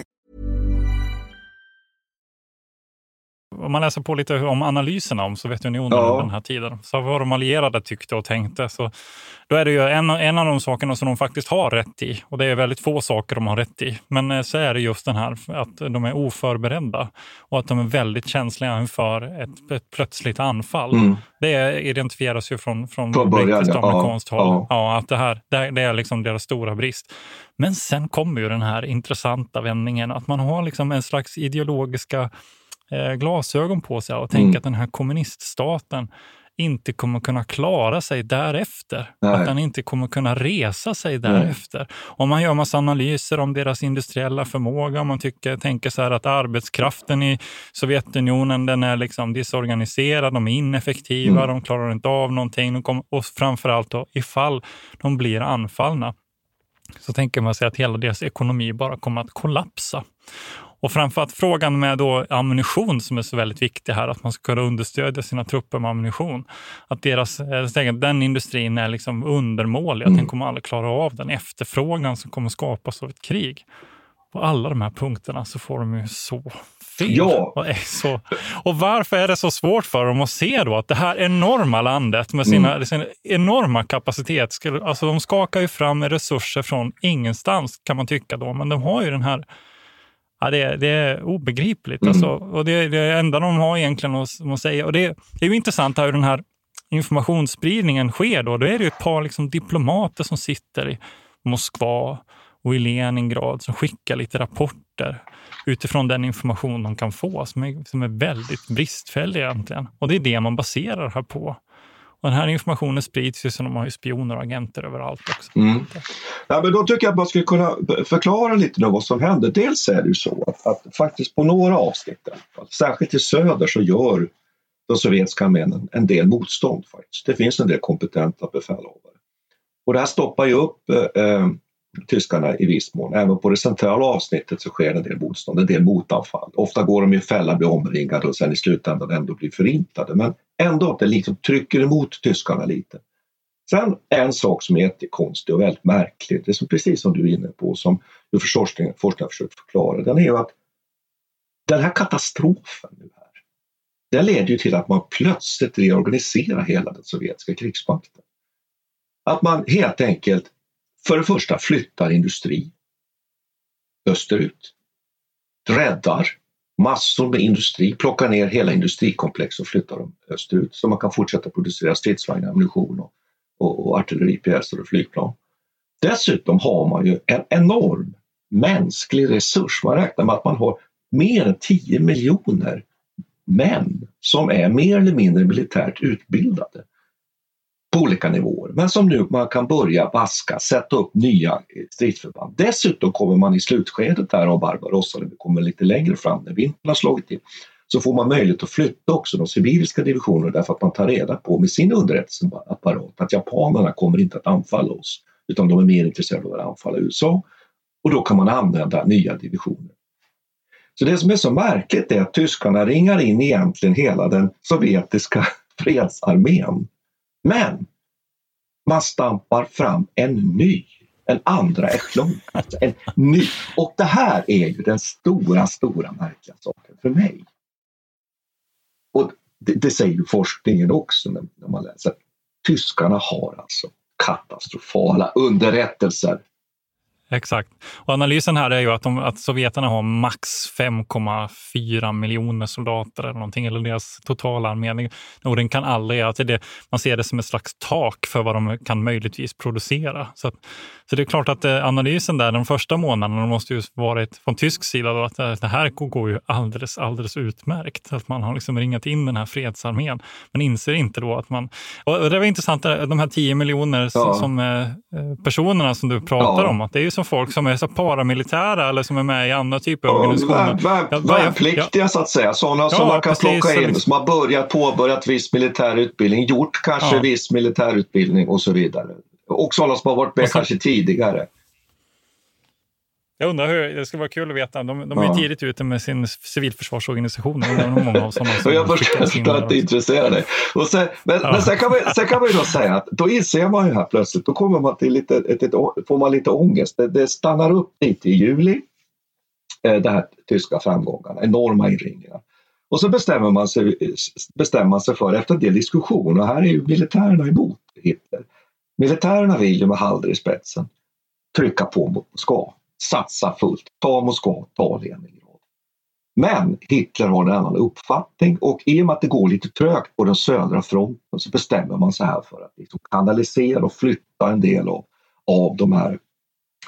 [3.61, 6.05] Om man läser på lite om analyserna om Sovjetunionen Ja.
[6.05, 8.91] under den här tiden, så vad de allierade tyckte och tänkte, så
[9.47, 12.23] då är det ju en, en av de sakerna som de faktiskt har rätt i,
[12.29, 14.79] och det är väldigt få saker de har rätt i, men eh, så är det
[14.79, 17.07] just den här att de är oförberedda
[17.39, 20.93] och att de är väldigt känsliga inför ett, ett plötsligt anfall.
[20.93, 21.17] Mm.
[21.39, 23.79] Det identifieras ju från, från, Från brittiskt ja.
[23.79, 24.65] och amerikanskt Ja, håll.
[24.69, 27.13] Ja, att det, här, det, det är liksom deras stora brist.
[27.57, 32.29] Men sen kommer ju den här intressanta vändningen, att man har liksom en slags ideologiska
[33.19, 34.57] glasögon på sig och tänker Mm.
[34.57, 36.07] att den här kommuniststaten
[36.57, 39.09] inte kommer kunna klara sig därefter.
[39.21, 39.33] Nej.
[39.33, 41.87] Att den inte kommer kunna resa sig därefter.
[42.03, 46.11] Om man gör massa analyser om deras industriella förmåga, om man tycker, tänker så här
[46.11, 47.39] att arbetskraften i
[47.71, 51.47] Sovjetunionen den är liksom disorganiserad, de är ineffektiva, Mm.
[51.47, 52.81] de klarar inte av någonting.
[52.81, 54.61] De och framförallt då, ifall
[55.01, 56.13] de blir anfallna
[56.99, 60.03] så tänker man sig att hela deras ekonomi bara kommer att kollapsa.
[60.81, 64.41] Och framförallt frågan med då ammunition som är så väldigt viktig här, att man ska
[64.41, 66.43] kunna understödja sina trupper med ammunition.
[66.87, 71.29] Att deras, eh, den industrin är liksom undermålig, att den kommer aldrig klara av den
[71.29, 73.65] efterfrågan som kommer skapas av ett krig.
[74.33, 76.43] På alla de här punkterna så får de ju så
[76.97, 77.17] fel.
[77.17, 77.53] Ja.
[77.55, 78.19] Och, så,
[78.63, 81.81] och varför är det så svårt för dem att se då att det här enorma
[81.81, 87.81] landet med sina, sin enorma kapacitet, skulle, alltså de skakar ju fram resurser från ingenstans
[87.83, 89.45] kan man tycka då, men de har ju den här
[90.41, 92.07] Ja, det, är, det är obegripligt.
[92.07, 94.85] Alltså, och det, det enda de har egentligen att, att säga.
[94.85, 96.43] Och det, det är ju intressant hur den här
[96.91, 98.43] informationsspridningen sker.
[98.43, 100.97] Då, då är det ju ett par liksom, diplomater som sitter i
[101.45, 102.17] Moskva
[102.63, 105.23] och i Leningrad som skickar lite rapporter
[105.65, 109.87] utifrån den information de kan få som är, som är väldigt bristfällig egentligen.
[109.99, 111.55] Och det är det man baserar det här på.
[112.21, 115.51] Och den här informationen sprids ju så de har ju spioner och agenter överallt också.
[115.55, 115.85] Mm.
[116.47, 119.51] Ja, men då tycker jag att man skulle kunna förklara lite nu vad som händer.
[119.51, 122.27] Dels är det ju så att, att faktiskt på några avsnitt,
[122.77, 124.27] särskilt i söder, så gör
[124.87, 126.85] de sovjetiska armén en del motstånd.
[126.85, 127.25] faktiskt.
[127.25, 128.95] Det finns en del kompetenta befälhavare.
[129.85, 131.47] Och det här stoppar ju upp eh,
[132.07, 133.13] tyskarna i viss mån.
[133.13, 136.51] Även på det centrala avsnittet så sker en del motstånd, en del motanfall.
[136.55, 140.15] Ofta går de i fälla, blir omringade och sen i slutändan ändå blir förintade.
[140.15, 142.99] Men ändå att det liksom trycker emot tyskarna lite.
[143.69, 147.29] Sen en sak som är jättekonstig och väldigt märklig, det är som, precis som du
[147.29, 147.99] är inne på, som
[148.31, 150.49] du forskningen har försökt förklara, den är ju att
[151.67, 153.27] den här katastrofen nu här,
[154.11, 158.23] den leder ju till att man plötsligt reorganiserar hela den sovjetiska krigsmakten.
[159.25, 160.51] Att man helt enkelt
[161.07, 162.71] för det första flyttar industri
[164.05, 164.73] österut,
[165.69, 166.27] räddar
[166.77, 171.49] massor med industri, plockar ner hela industrikomplex och flyttar dem österut så man kan fortsätta
[171.49, 173.13] producera stridsvagnar, ammunition och,
[173.57, 175.33] och, och artilleripjäser och flygplan.
[176.01, 178.13] Dessutom har man ju en enorm
[178.49, 179.81] mänsklig resurs.
[179.83, 182.83] Man räknar med att man har mer än 10 miljoner
[183.45, 186.83] män som är mer eller mindre militärt utbildade
[187.91, 192.53] på olika nivåer, men som nu man kan börja vaska, sätta upp nya stridsförband.
[192.57, 196.53] Dessutom kommer man i slutskedet där av Barbarossa, eller vi kommer lite längre fram när
[196.53, 197.39] vintern har slagit till,
[197.87, 201.35] så får man möjlighet att flytta också de sibiriska divisionerna därför att man tar reda
[201.35, 206.05] på med sin underrättelseapparat att japanerna kommer inte att anfalla oss utan de är mer
[206.05, 207.43] intresserade av att anfalla USA
[208.03, 209.91] och då kan man använda nya divisioner.
[210.93, 215.47] Så det som är så märkligt är att tyskarna ringar in egentligen hela den sovjetiska
[215.79, 216.87] fredsarmén.
[217.43, 217.85] Men
[218.89, 220.85] man stampar fram en ny,
[221.25, 222.41] en andra echelon.
[222.51, 223.43] alltså en ny.
[223.77, 227.45] Och det här är ju den stora, stora märkliga saken för mig.
[229.13, 232.13] Och det, det säger ju forskningen också när, när man läser.
[232.67, 233.87] Tyskarna har alltså
[234.25, 236.41] katastrofala underrättelser.
[237.31, 237.69] Exakt.
[237.95, 243.33] Och analysen här är ju att, de, att sovjeterna har max 5,4 miljoner soldater eller
[243.33, 245.09] någonting, eller deras totala armé.
[245.43, 246.59] Och den kan aldrig, alltså det,
[246.89, 250.27] man ser det som ett slags tak för vad de kan möjligtvis producera.
[250.35, 250.53] Så, att,
[251.09, 254.55] så det är klart att eh, analysen där de första månaderna måste ju varit från
[254.55, 258.13] tysk sida då, att eh, det här går ju alldeles, alldeles utmärkt.
[258.13, 260.19] Att man har liksom ringat in den här fredsarmén,
[260.51, 261.69] men inser inte då att man...
[262.03, 264.33] Och det var intressant, eh, de här 10 miljoner ja.
[264.33, 264.87] som, eh,
[265.43, 266.69] personerna som du pratar ja.
[266.69, 269.49] om, att det är ju som folk som är så paramilitära eller som är med
[269.49, 270.77] i andra typer av organisationer.
[270.81, 274.01] Vär, värnpliktiga så att säga, sådana som man kan precis, plocka in, liksom.
[274.01, 279.07] som har börjat, påbörjat viss militär utbildning, gjort kanske viss militärutbildning och så vidare.
[279.49, 281.47] Och sådana som har varit med kanske tidigare.
[283.41, 284.83] Jag undrar hur, det skulle vara kul att veta.
[284.83, 285.35] De, de är ja.
[285.35, 287.63] tidigt ute med sin civilförsvarsorganisation.
[287.89, 290.43] många av sådana som jag förstår att det intresserar dig.
[290.75, 291.51] Och sen, men, ja.
[291.51, 293.93] men sen, kan man, sen kan man ju då säga att då inser man ju
[293.93, 295.71] här plötsligt, då kommer man till lite, ett, ett,
[296.07, 296.97] får man lite ångest.
[296.97, 298.81] Det, det stannar upp lite i juli,
[299.83, 302.39] eh, det här tyska framgångarna, enorma inringningar.
[302.89, 303.95] Och så bestämmer man sig,
[304.55, 308.41] bestämmer man sig för, efter en del diskussion, och här är ju militärerna emot Hitler.
[308.97, 310.85] Militärerna vill ju med Halder i spetsen
[311.57, 315.41] trycka på mot Moskva satsa fullt, ta Moskva, ta Leningrad.
[316.35, 320.15] Men Hitler har en annan uppfattning och i och med att det går lite trögt
[320.15, 324.51] på den södra fronten så bestämmer man sig här för att liksom kanalisera och flytta
[324.51, 325.05] en del av,
[325.47, 326.19] av de här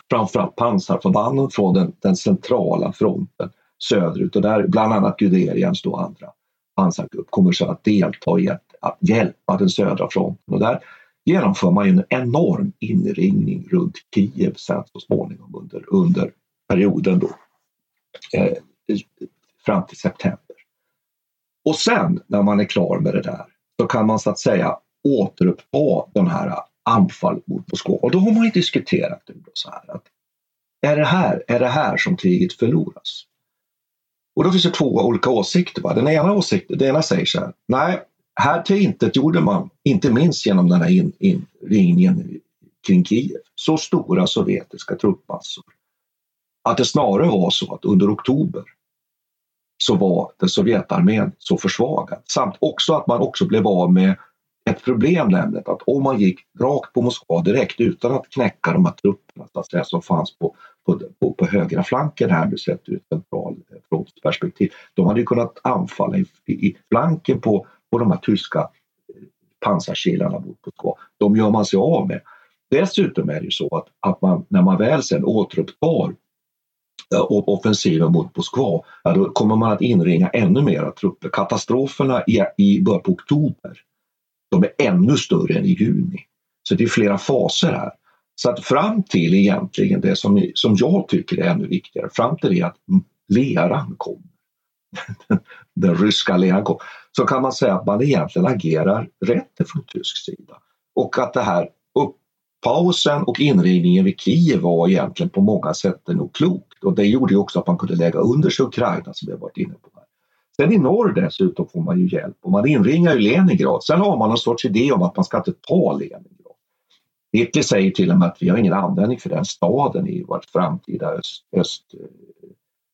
[0.09, 3.49] framförallt pansarförbanden från den, den centrala fronten
[3.83, 4.35] söderut.
[4.35, 6.27] Och där bland annat Guderians och andra
[6.75, 10.53] pansargrupp kommer så att delta i att, att hjälpa den södra fronten.
[10.53, 10.79] Och där
[11.25, 16.31] genomför man en enorm inringning runt Kiev sen så småningom under, under
[16.67, 17.29] perioden då,
[18.33, 18.57] eh,
[19.65, 20.55] fram till september.
[21.65, 23.45] Och sen när man är klar med det där
[23.79, 27.95] så kan man så att säga återuppta den här anfall mot Moskva.
[27.95, 30.03] Och då har man ju diskuterat det så här att
[30.81, 33.23] är det här, är det här som kriget förloras?
[34.35, 35.81] Och då finns det två olika åsikter.
[35.81, 35.93] Va?
[35.93, 38.03] Den ena åsikten, det ena säger så här, nej
[38.35, 42.41] här tillintetgjorde man, inte minst genom den här inringningen in,
[42.87, 45.63] kring Kiev, så stora sovjetiska truppmassor
[46.63, 48.63] att det snarare var så att under oktober
[49.83, 52.21] så var den Sovjetarmén så försvagad.
[52.33, 54.15] Samt också att man också blev av med
[54.69, 58.85] ett problem, nämligen att om man gick rakt på Moskva direkt utan att knäcka de
[58.85, 60.55] här trupperna så att säga, som fanns på,
[60.85, 63.57] på, på, på högra flanken här, du sett ur ett centralt
[63.91, 64.71] eh, perspektiv.
[64.93, 68.69] de hade ju kunnat anfalla i, i flanken på och de här tyska
[69.63, 70.93] pansarkilarna mot Moskva.
[71.17, 72.21] De gör man sig av med.
[72.71, 76.15] Dessutom är det ju så att, att man, när man väl sen återupptar
[77.15, 81.29] eh, offensiven mot Moskva, ja, då kommer man att inringa ännu mera trupper.
[81.29, 83.79] Katastroferna i, i början på oktober,
[84.51, 86.19] de är ännu större än i juni.
[86.63, 87.91] Så det är flera faser här.
[88.35, 92.55] Så att fram till egentligen det som, som jag tycker är ännu viktigare, fram till
[92.55, 92.75] det att
[93.27, 94.23] leran kom,
[95.75, 96.77] Den ryska leran kom
[97.17, 100.57] så kan man säga att man egentligen agerar rätt från tysk sida.
[100.95, 101.69] Och att det här
[102.63, 106.83] pausen och inringningen vid Kiev var egentligen på många sätt nog klokt.
[106.83, 109.39] Och det gjorde ju också att man kunde lägga under sig Ukraina som vi har
[109.39, 109.89] varit inne på.
[109.95, 110.03] Här.
[110.55, 113.83] Sen i norr dessutom får man ju hjälp och man inringar ju Leningrad.
[113.83, 116.29] Sen har man en sorts idé om att man ska inte ta Leningrad.
[117.31, 120.45] Hitler säger till och med att vi har ingen användning för den staden i vårt
[120.45, 121.83] framtida öst, öst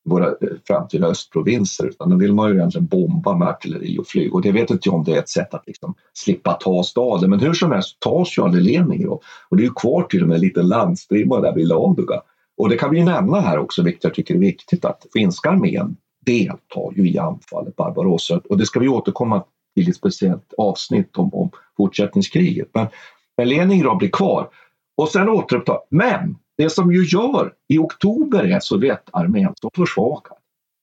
[0.09, 0.33] våra eh,
[0.67, 4.51] framtida östprovinser utan då vill man ju egentligen bomba med artilleri och flyg och det
[4.51, 7.53] vet inte jag om det är ett sätt att liksom slippa ta staden men hur
[7.53, 10.41] som helst tas ju aldrig Leningrad och det är ju kvar till och med en
[10.41, 12.21] liten landstrimma där vid Ladoga.
[12.57, 15.49] Och det kan vi ju nämna här också, vilket jag tycker är viktigt, att finska
[15.49, 15.95] armén
[16.25, 19.43] deltar ju i anfallet Barbarossa och det ska vi återkomma
[19.75, 22.69] till i ett speciellt avsnitt om, om fortsättningskriget.
[22.73, 22.87] Men,
[23.37, 24.49] men Leningrad blir kvar
[24.97, 25.79] och sen återupptar.
[25.89, 30.37] Men det som ju gör i oktober är Sovjetarmén så försvagad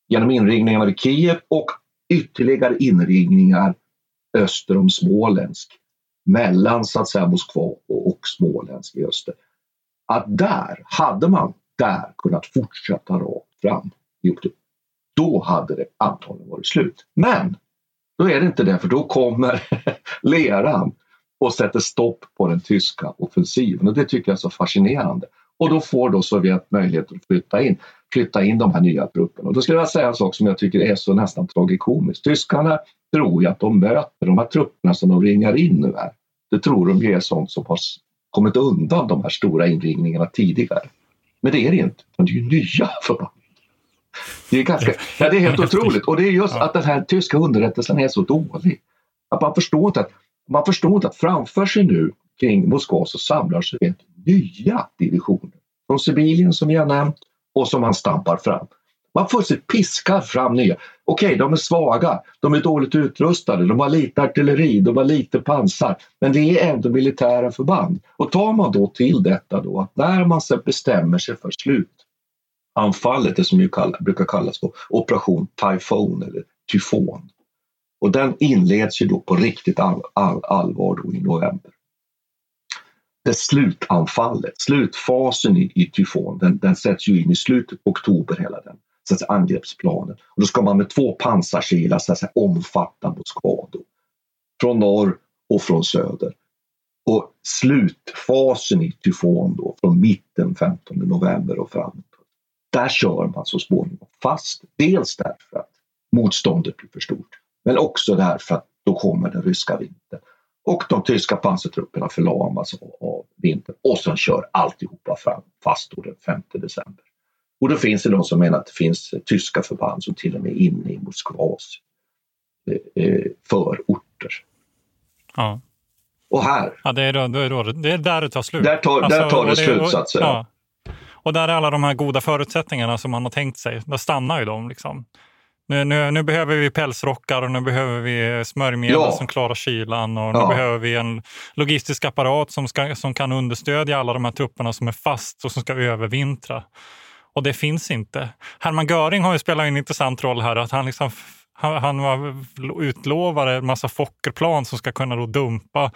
[0.09, 1.67] genom inringningarna vid Kiev och
[2.09, 3.75] ytterligare inringningar
[4.39, 5.73] öster om Smolensk
[6.25, 9.35] mellan så att säga Moskva och Smolensk i öster.
[10.07, 13.91] Att där hade man där kunnat fortsätta rakt fram
[14.23, 14.59] i oktober.
[15.17, 17.07] Då hade det antagligen varit slut.
[17.15, 17.57] Men
[18.19, 19.63] då är det inte det för då kommer
[20.23, 20.93] leran
[21.41, 25.27] och sätter stopp på den tyska offensiven och det tycker jag är så fascinerande.
[25.59, 27.77] Och då får då Sovjet möjlighet att flytta in,
[28.13, 29.49] flytta in de här nya trupperna.
[29.49, 32.25] Och då skulle jag säga en sak som jag tycker är så nästan tragikomiskt.
[32.25, 32.79] Tyskarna
[33.15, 36.11] tror ju att de möter de här trupperna som de ringar in nu här.
[36.51, 37.79] Det tror de är sånt som har
[38.31, 40.89] kommit undan de här stora inringningarna tidigare.
[41.41, 43.31] Men det är det inte, det är ju nya förband.
[44.51, 47.01] Det är, ganska, ja, det är helt otroligt och det är just att den här
[47.01, 48.81] tyska underrättelsen är så dålig.
[49.29, 50.11] Att man förstår inte att,
[50.49, 53.79] man förstår inte att framför sig nu kring Moskva så samlar sig
[54.27, 57.17] nya divisioner från Sibirien som vi har nämnt
[57.55, 58.67] och som man stampar fram.
[59.15, 60.77] Man fullständigt piskar fram nya.
[61.05, 65.05] Okej, okay, de är svaga, de är dåligt utrustade, de har lite artilleri, de har
[65.05, 68.01] lite pansar, men det är ändå militära förband.
[68.17, 73.37] Och tar man då till detta då att när man sen bestämmer sig för slutanfallet,
[73.37, 77.29] det som ju kallar, brukar kallas för operation Typhoon eller tyfon,
[78.01, 81.73] och den inleds ju då på riktigt all, all, allvar då i november.
[83.27, 88.37] Det slutanfallet, slutfasen i, i tyfon, den, den sätts ju in i slutet på oktober
[88.37, 88.77] hela den
[89.09, 90.17] så att säga, angreppsplanen.
[90.17, 93.79] Och då ska man med två pansarkilar så att säga, omfatta Moskva då,
[94.61, 95.19] från norr
[95.49, 96.35] och från söder.
[97.07, 102.05] Och slutfasen i tyfon då, från mitten 15 november och framåt.
[102.73, 104.65] Där kör man så småningom fast.
[104.77, 105.71] Dels därför att
[106.13, 110.21] motståndet blir för stort, men också därför att då kommer den ryska vintern.
[110.67, 116.15] Och de tyska pansartrupperna förlamas av vintern och sen kör alltihopa fram fast då den
[116.27, 117.05] 5 december.
[117.61, 120.41] Och då finns det de som menar att det finns tyska förband som till och
[120.41, 121.75] med är inne i Moskvas
[122.71, 124.31] eh, eh, förorter.
[125.37, 125.61] Ja.
[126.31, 126.73] Och här.
[126.85, 128.65] Ja, det är, då, då är då, det är där det tar slut.
[128.65, 130.25] Där tar, alltså, där tar det, det slut så att säga.
[130.25, 130.47] Ja.
[131.11, 134.39] Och där är alla de här goda förutsättningarna som man har tänkt sig, där stannar
[134.39, 134.69] ju de.
[134.69, 135.05] Liksom.
[135.69, 139.13] Nu, nu, nu, behöver vi pälsrockar och nu behöver vi smörjmedel ja.
[139.13, 140.49] som klarar kylan och nu ja.
[140.49, 141.23] behöver vi en
[141.55, 145.53] logistisk apparat som, ska, som kan understödja alla de här trupperna som är fast och
[145.53, 146.63] som ska övervintra.
[147.35, 148.29] Och det finns inte.
[148.61, 150.57] Hermann Göring har ju spelat en intressant roll här.
[150.57, 151.11] att Han, liksom,
[151.55, 152.37] han, han var
[152.83, 155.91] utlovade en massa Fokkerplan som ska kunna då dumpa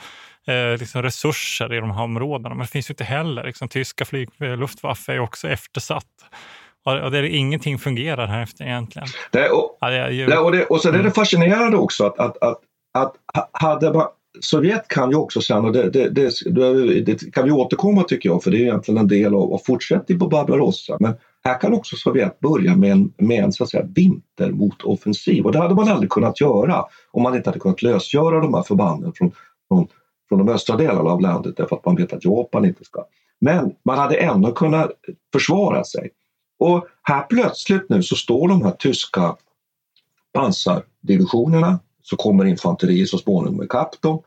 [0.47, 2.49] eh, liksom resurser i de här områdena.
[2.49, 3.45] Men det finns ju inte heller.
[3.45, 6.07] Liksom, tyska flyg, eh, Luftwaffe är också eftersatt.
[6.85, 9.09] Och det är, ingenting fungerar här efter egentligen.
[9.33, 10.27] Det, och, ja, det ju...
[10.27, 11.13] det, och, det, och sen är det mm.
[11.13, 12.61] fascinerande också att, att, att,
[12.93, 13.17] att
[13.53, 14.07] hade man,
[14.41, 15.91] Sovjet kan ju också sen, och det,
[17.05, 20.19] det, kan vi återkomma tycker jag, för det är egentligen en del av, av fortsättning
[20.19, 20.97] på Barbarossa.
[21.01, 21.15] Men
[21.45, 25.59] här kan också Sovjet börja med en, med en så att säga, vintermotoffensiv och det
[25.59, 29.33] hade man aldrig kunnat göra om man inte hade kunnat lösgöra de här förbanden från,
[29.69, 29.87] från,
[30.29, 33.05] från de östra delarna av landet därför att man vet att Japan inte ska.
[33.41, 34.91] Men man hade ändå kunnat
[35.33, 36.11] försvara sig.
[36.61, 39.37] Och här plötsligt nu så står de här tyska
[40.33, 44.23] pansardivisionerna så kommer infanteriet så småningom ikapp dem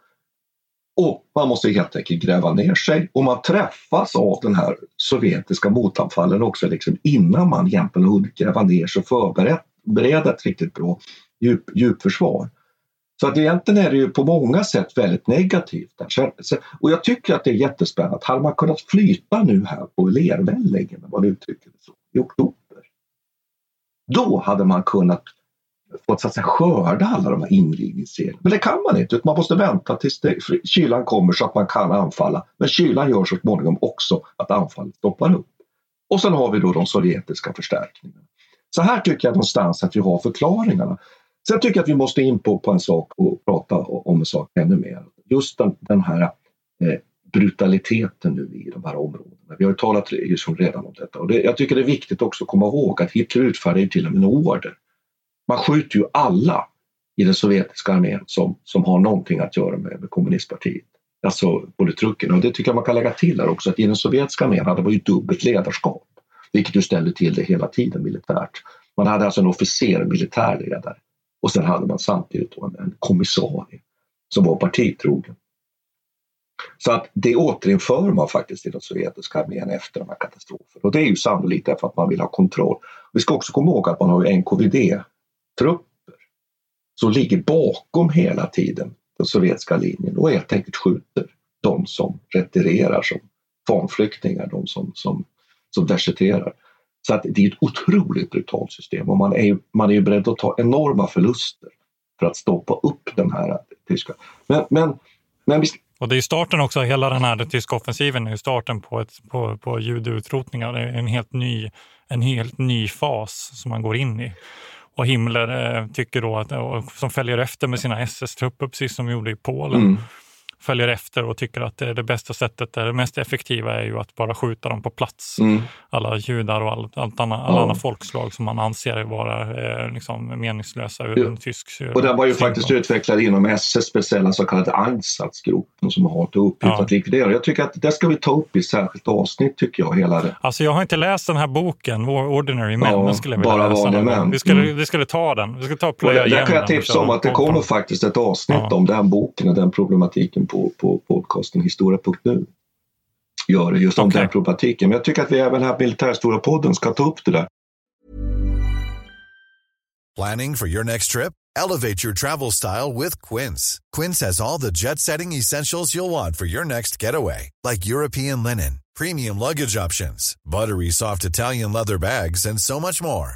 [0.96, 5.70] och man måste helt enkelt gräva ner sig och man träffas av den här sovjetiska
[5.70, 11.00] motanfallen också liksom innan man egentligen hunnit gräva ner sig och förbereda ett riktigt bra
[11.40, 12.50] djup, djupförsvar.
[13.22, 16.02] Så att egentligen är det ju på många sätt väldigt negativt.
[16.80, 18.20] Och jag tycker att det är jättespännande.
[18.22, 22.84] Hade man kunnat flyta nu här på Lervällingen, om man uttrycker det så, i oktober.
[24.08, 25.24] Då hade man kunnat
[26.06, 28.38] fått så att säga, skörda alla de här inrivningsserierna.
[28.42, 31.68] Men det kan man inte, man måste vänta tills det, kylan kommer så att man
[31.68, 32.46] kan anfalla.
[32.58, 35.48] Men kylan gör så småningom också att anfallet stoppar upp.
[36.10, 38.24] Och sen har vi då de sovjetiska förstärkningarna.
[38.70, 40.98] Så här tycker jag någonstans att vi har förklaringarna.
[41.48, 44.26] Sen tycker jag att vi måste in på, på en sak och prata om en
[44.26, 45.06] sak ännu mer.
[45.26, 47.00] Just den, den här eh,
[47.34, 49.56] brutaliteten nu i de här områdena.
[49.58, 52.22] Vi har ju talat liksom redan om detta och det, jag tycker det är viktigt
[52.22, 54.78] också att komma ihåg att Hitler utfärdade till och med en order
[55.48, 56.68] man skjuter ju alla
[57.16, 60.86] i den sovjetiska armén som, som har någonting att göra med, med kommunistpartiet.
[61.24, 62.36] Alltså politrukerna.
[62.36, 64.66] Och det tycker jag man kan lägga till här också att i den sovjetiska armén
[64.66, 66.08] hade man ju dubbelt ledarskap.
[66.54, 68.62] Vilket ju ställde till det hela tiden militärt.
[68.98, 70.96] Man hade alltså en officer, militärledare
[71.42, 73.80] och sen hade man samtidigt en, en kommissarie
[74.34, 75.36] som var partitrogen.
[76.78, 80.82] Så att det återinför man faktiskt i den sovjetiska armén efter de här katastroferna.
[80.84, 82.78] Och det är ju sannolikt därför att man vill ha kontroll.
[83.14, 85.04] Vi ska också komma ihåg att man har ju NKVD
[85.60, 86.14] trupper
[86.96, 91.28] som ligger bakom hela tiden den sovjetiska linjen och helt enkelt skjuter
[91.62, 93.20] de som retirerar som
[93.68, 95.26] fanflyktingar, de som, som,
[95.70, 96.54] som deserterar.
[97.08, 100.38] Så att det är ett otroligt brutalt system och man är, man är beredd att
[100.38, 101.70] ta enorma förluster
[102.20, 104.14] för att stoppa upp den här tyska.
[104.48, 104.94] Men, men,
[105.46, 105.68] men vi...
[106.04, 109.58] Och det är starten också, hela den här tyska offensiven är starten på, ett, på,
[109.58, 110.74] på judeutrotningar.
[110.74, 111.70] Det är en helt, ny,
[112.10, 114.34] en helt ny fas som man går in i.
[114.96, 119.10] Och Himmler eh, tycker då att, och, som följer efter med sina SS-trupper, precis som
[119.10, 119.82] gjorde i Polen.
[119.82, 119.98] Mm
[120.64, 124.16] följer efter och tycker att det, det bästa sättet, det mest effektiva är ju att
[124.16, 125.40] bara skjuta dem på plats.
[125.40, 125.62] Mm.
[125.90, 127.62] Alla judar och all, allt annan, alla ja.
[127.62, 131.26] andra folkslag som man anser vara eh, liksom meningslösa ur ja.
[131.26, 136.06] en tysk Och den var ju faktiskt utvecklad inom SS speciella så kallade Einsatzgruppen som
[136.06, 136.84] har till uppgift ja.
[136.84, 137.32] att likvidera.
[137.32, 140.00] Jag tycker att det ska vi ta upp i särskilt avsnitt tycker jag.
[140.00, 140.36] Hela det.
[140.42, 142.92] Alltså jag har inte läst den här boken, Ordinary Men.
[142.92, 144.32] Ja, skulle jag bara vanliga män.
[144.32, 144.78] Vi skulle, mm.
[144.78, 145.58] vi skulle ta den.
[145.58, 148.18] Vi skulle ta och plöja Där kan jag tipsa om att det kommer faktiskt ett
[148.18, 152.46] avsnitt om den boken och den problematiken på, på podcasten historia.nu.
[153.48, 154.22] gör det just om okay.
[154.22, 154.90] den problematiken.
[154.90, 157.48] Men jag tycker att vi även här på Militärstora podden ska ta upp det där.
[160.16, 161.34] Planning for your next trip?
[161.56, 163.80] Elevate your travel style with Quince.
[163.92, 167.50] Quince has all the jet-setting essentials you'll want for your next getaway.
[167.64, 173.36] Like European linen, premium luggage options, buttery soft Italian leather bags and so much more.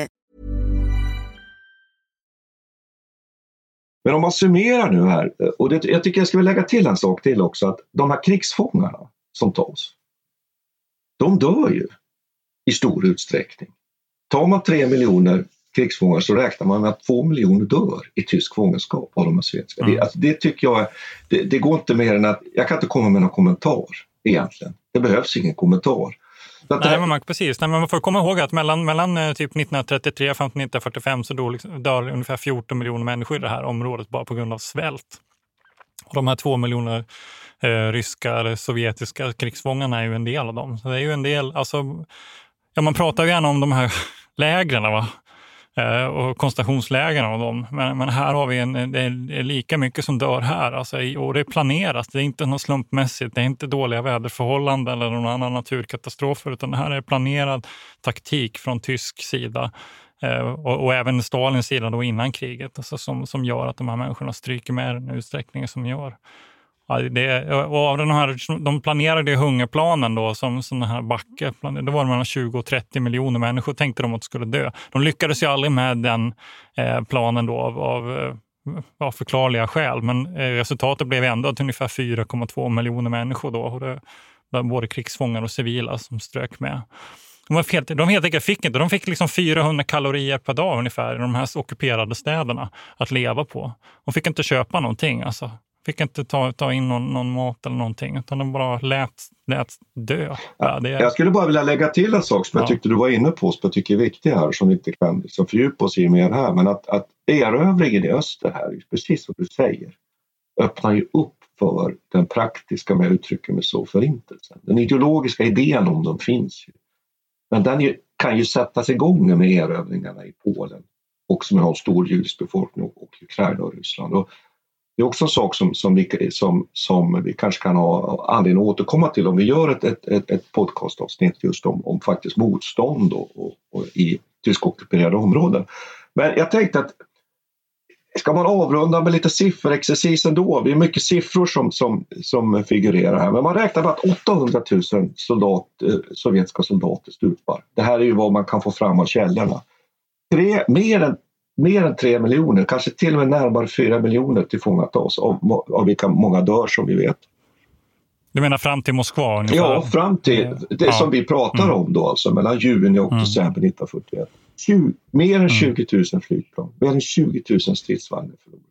[4.03, 6.97] Men om man summerar nu här, och det, jag tycker jag ska lägga till en
[6.97, 8.99] sak till också, att de här krigsfångarna
[9.31, 9.93] som tas,
[11.19, 11.87] de dör ju
[12.65, 13.69] i stor utsträckning.
[14.27, 15.45] Tar man tre miljoner
[15.75, 19.41] krigsfångar så räknar man med att två miljoner dör i tysk fångenskap av de här
[19.41, 19.81] svenska.
[19.81, 19.95] Mm.
[19.95, 20.87] Det, alltså, det tycker jag,
[21.29, 23.85] det, det, går inte mer än att, jag kan inte komma med någon kommentar
[24.23, 24.73] egentligen.
[24.93, 26.15] Det behövs ingen kommentar.
[26.79, 27.61] Nej, men man, precis.
[27.61, 31.23] Nej, men man får komma ihåg att mellan, mellan eh, typ 1933 fram till 1945
[31.23, 34.53] så dör, liksom, dör ungefär 14 miljoner människor i det här området bara på grund
[34.53, 35.17] av svält.
[36.05, 37.05] Och de här två miljoner
[37.63, 40.77] eh, ryska eller sovjetiska krigsfångarna är ju en del av dem.
[40.77, 41.85] Så det är ju en del, alltså,
[42.73, 43.93] ja, man pratar ju gärna om de här
[44.37, 45.07] lägren, va?
[45.77, 47.67] Eh, och koncentrationslägren av dem.
[47.71, 50.71] Men, men, här har vi en, det är lika mycket som dör här.
[50.71, 54.93] Alltså, och det är planerat, det är inte något slumpmässigt, det är inte dåliga väderförhållanden
[54.93, 57.67] eller någon annan naturkatastrofer, utan det här är planerad
[58.01, 59.71] taktik från tysk sida.
[60.21, 63.89] Eh, och, och, även Stalins sida då innan kriget, alltså som, som gör att de
[63.89, 66.15] här människorna stryker med i den utsträckning som gör.
[66.87, 71.53] Ja, det, och av den här, de planerade hungerplanen då, som, som den här Backe,
[71.61, 74.71] det var mellan 20 och 30 miljoner människor tänkte de att skulle dö.
[74.91, 76.33] De lyckades ju aldrig med den
[76.77, 78.33] eh, planen då av, av, eh,
[78.99, 83.79] av förklarliga skäl, men eh, resultatet blev ändå att ungefär 4,2 miljoner människor då, och
[83.79, 83.99] det,
[84.63, 86.81] både krigsfångar och civila som strök med.
[87.47, 90.79] De, var helt, de helt enkelt fick inte, de fick liksom 400 kalorier per dag
[90.79, 93.73] ungefär i de här ockuperade städerna att leva på.
[94.05, 95.21] De fick inte köpa någonting.
[95.21, 95.51] Alltså
[95.85, 99.73] fick inte ta, ta in någon, någon mat eller någonting, utan de bara lät, lät
[99.95, 100.35] dö.
[100.57, 100.89] Ja, det...
[100.89, 102.61] Jag skulle bara vilja lägga till en sak som ja.
[102.61, 104.91] jag tyckte du var inne på, som jag tycker är viktig här, som vi inte
[104.91, 109.25] kan liksom fördjupa oss i mer här, men att, att erövringen i öster här, precis
[109.25, 109.95] som du säger,
[110.61, 114.59] öppnar ju upp för den praktiska, med uttrycker mig så, förintelsen.
[114.61, 116.73] Den ideologiska idén om dem finns ju.
[117.51, 120.83] Men den ju, kan ju sättas igång med erövringarna i Polen
[121.29, 124.13] och som har stor judisk befolkning och Ukraina och Ryssland.
[124.13, 124.29] Och
[125.01, 128.63] det är också en sak som, som, vi, som, som vi kanske kan ha anledning
[128.63, 132.37] att återkomma till om vi gör ett, ett, ett, ett podcastavsnitt just om, om faktiskt
[132.37, 135.65] motstånd och, och, och i tyskockuperade områden.
[136.13, 136.91] Men jag tänkte att
[138.19, 140.61] Ska man avrunda med lite sifferexercis ändå?
[140.61, 143.31] Det är mycket siffror som, som, som figurerar här.
[143.31, 144.81] Men man räknar med att 800 000
[145.15, 147.63] soldat, eh, sovjetiska soldater stupar.
[147.75, 149.61] Det här är ju vad man kan få fram av källorna.
[150.33, 151.17] Tre, mer än
[151.61, 156.07] mer än 3 miljoner, kanske till och med närmare 4 miljoner tillfångatas av, av vilka
[156.07, 157.17] många dör som vi vet.
[158.31, 159.39] Du menar fram till Moskva?
[159.39, 159.57] Ungefär?
[159.57, 160.91] Ja, fram till det ja.
[160.91, 161.75] som vi pratar mm.
[161.75, 163.23] om då, alltså mellan juni och mm.
[163.23, 164.29] december 1941.
[164.57, 166.05] 20, mer än 20 mm.
[166.13, 168.67] 000 flygplan, mer än 20 000 stridsvagnar förlorade.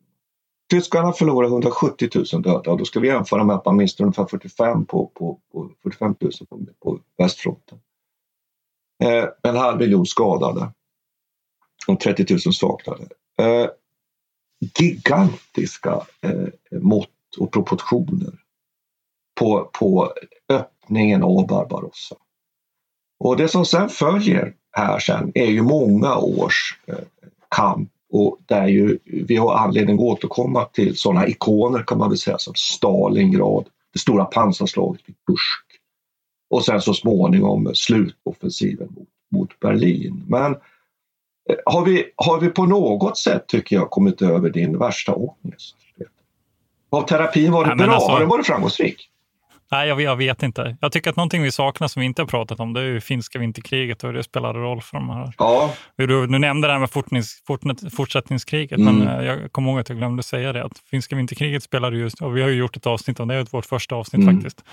[0.71, 4.25] Tyskarna förlorar 170 000 döda och då ska vi jämföra med att man miste ungefär
[4.25, 7.77] 45, på, på, på 45 000 på, på västfronten.
[9.03, 10.67] Eh, en halv miljon skadade
[11.87, 13.05] de 30 000 saknade.
[13.39, 13.69] Eh,
[14.79, 18.33] gigantiska eh, mått och proportioner
[19.39, 20.13] på, på
[20.49, 22.15] öppningen av Barbarossa.
[23.19, 26.95] Och det som sen följer här sen är ju många års eh,
[27.49, 32.17] kamp och där ju vi har anledning att återkomma till sådana ikoner kan man väl
[32.17, 35.81] säga som Stalingrad, det stora pansarslaget vid Kursk.
[36.49, 40.23] Och sen så småningom slutoffensiven mot, mot Berlin.
[40.27, 40.59] Men eh,
[41.65, 45.75] har vi, har vi på något sätt, tycker jag, kommit över din värsta ångest?
[46.91, 47.95] Har terapin varit Nej, bra?
[47.95, 49.07] alltså, har den varit framgångsrik?
[49.71, 50.77] Nej, jag, jag, vet inte.
[50.81, 53.01] Jag tycker att någonting vi saknar som vi inte har pratat om, det är ju
[53.01, 55.33] finska vinterkriget och hur det spelade roll för de här.
[55.37, 55.73] Ja.
[55.95, 57.61] Du, du nämnde det här med fortnings, fort,
[57.95, 58.95] fortsättningskriget, Mm.
[58.95, 60.63] men eh, jag kommer ihåg att jag glömde säga det.
[60.63, 63.47] Att finska vinterkriget spelade just, och vi har ju gjort ett avsnitt om det, är
[63.51, 64.35] vårt första avsnitt Mm.
[64.35, 64.63] faktiskt.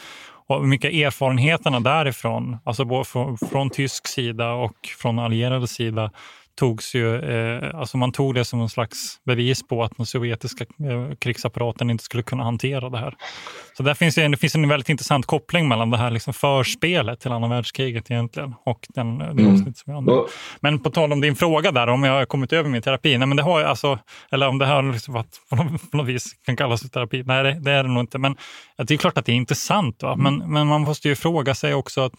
[0.46, 6.10] Och mycket erfarenheterna därifrån, alltså både från, från tysk sida och från allierade sida,
[6.58, 8.96] togs ju, eh, alltså man tog det som en slags
[9.26, 13.14] bevis på att den sovjetiska eh, krigsapparaten inte skulle kunna hantera det här.
[13.76, 17.20] Så där finns det, det finns en väldigt intressant koppling mellan det här liksom förspelet
[17.20, 19.52] till andra världskriget egentligen och den, det Mm.
[19.54, 20.24] avsnitt som har nu.
[20.60, 23.18] Men på tal om din fråga där, om jag har kommit över min terapi.
[23.18, 23.98] Nej, men det har jag alltså,
[24.30, 27.22] eller om det här liksom varit, på, något, på något vis kan kallas för terapi.
[27.26, 28.18] Nej, det, det är det nog inte.
[28.18, 28.36] Men
[28.78, 30.02] det är klart att det är intressant.
[30.02, 30.16] Va?
[30.16, 32.12] Men, men man måste ju fråga sig också att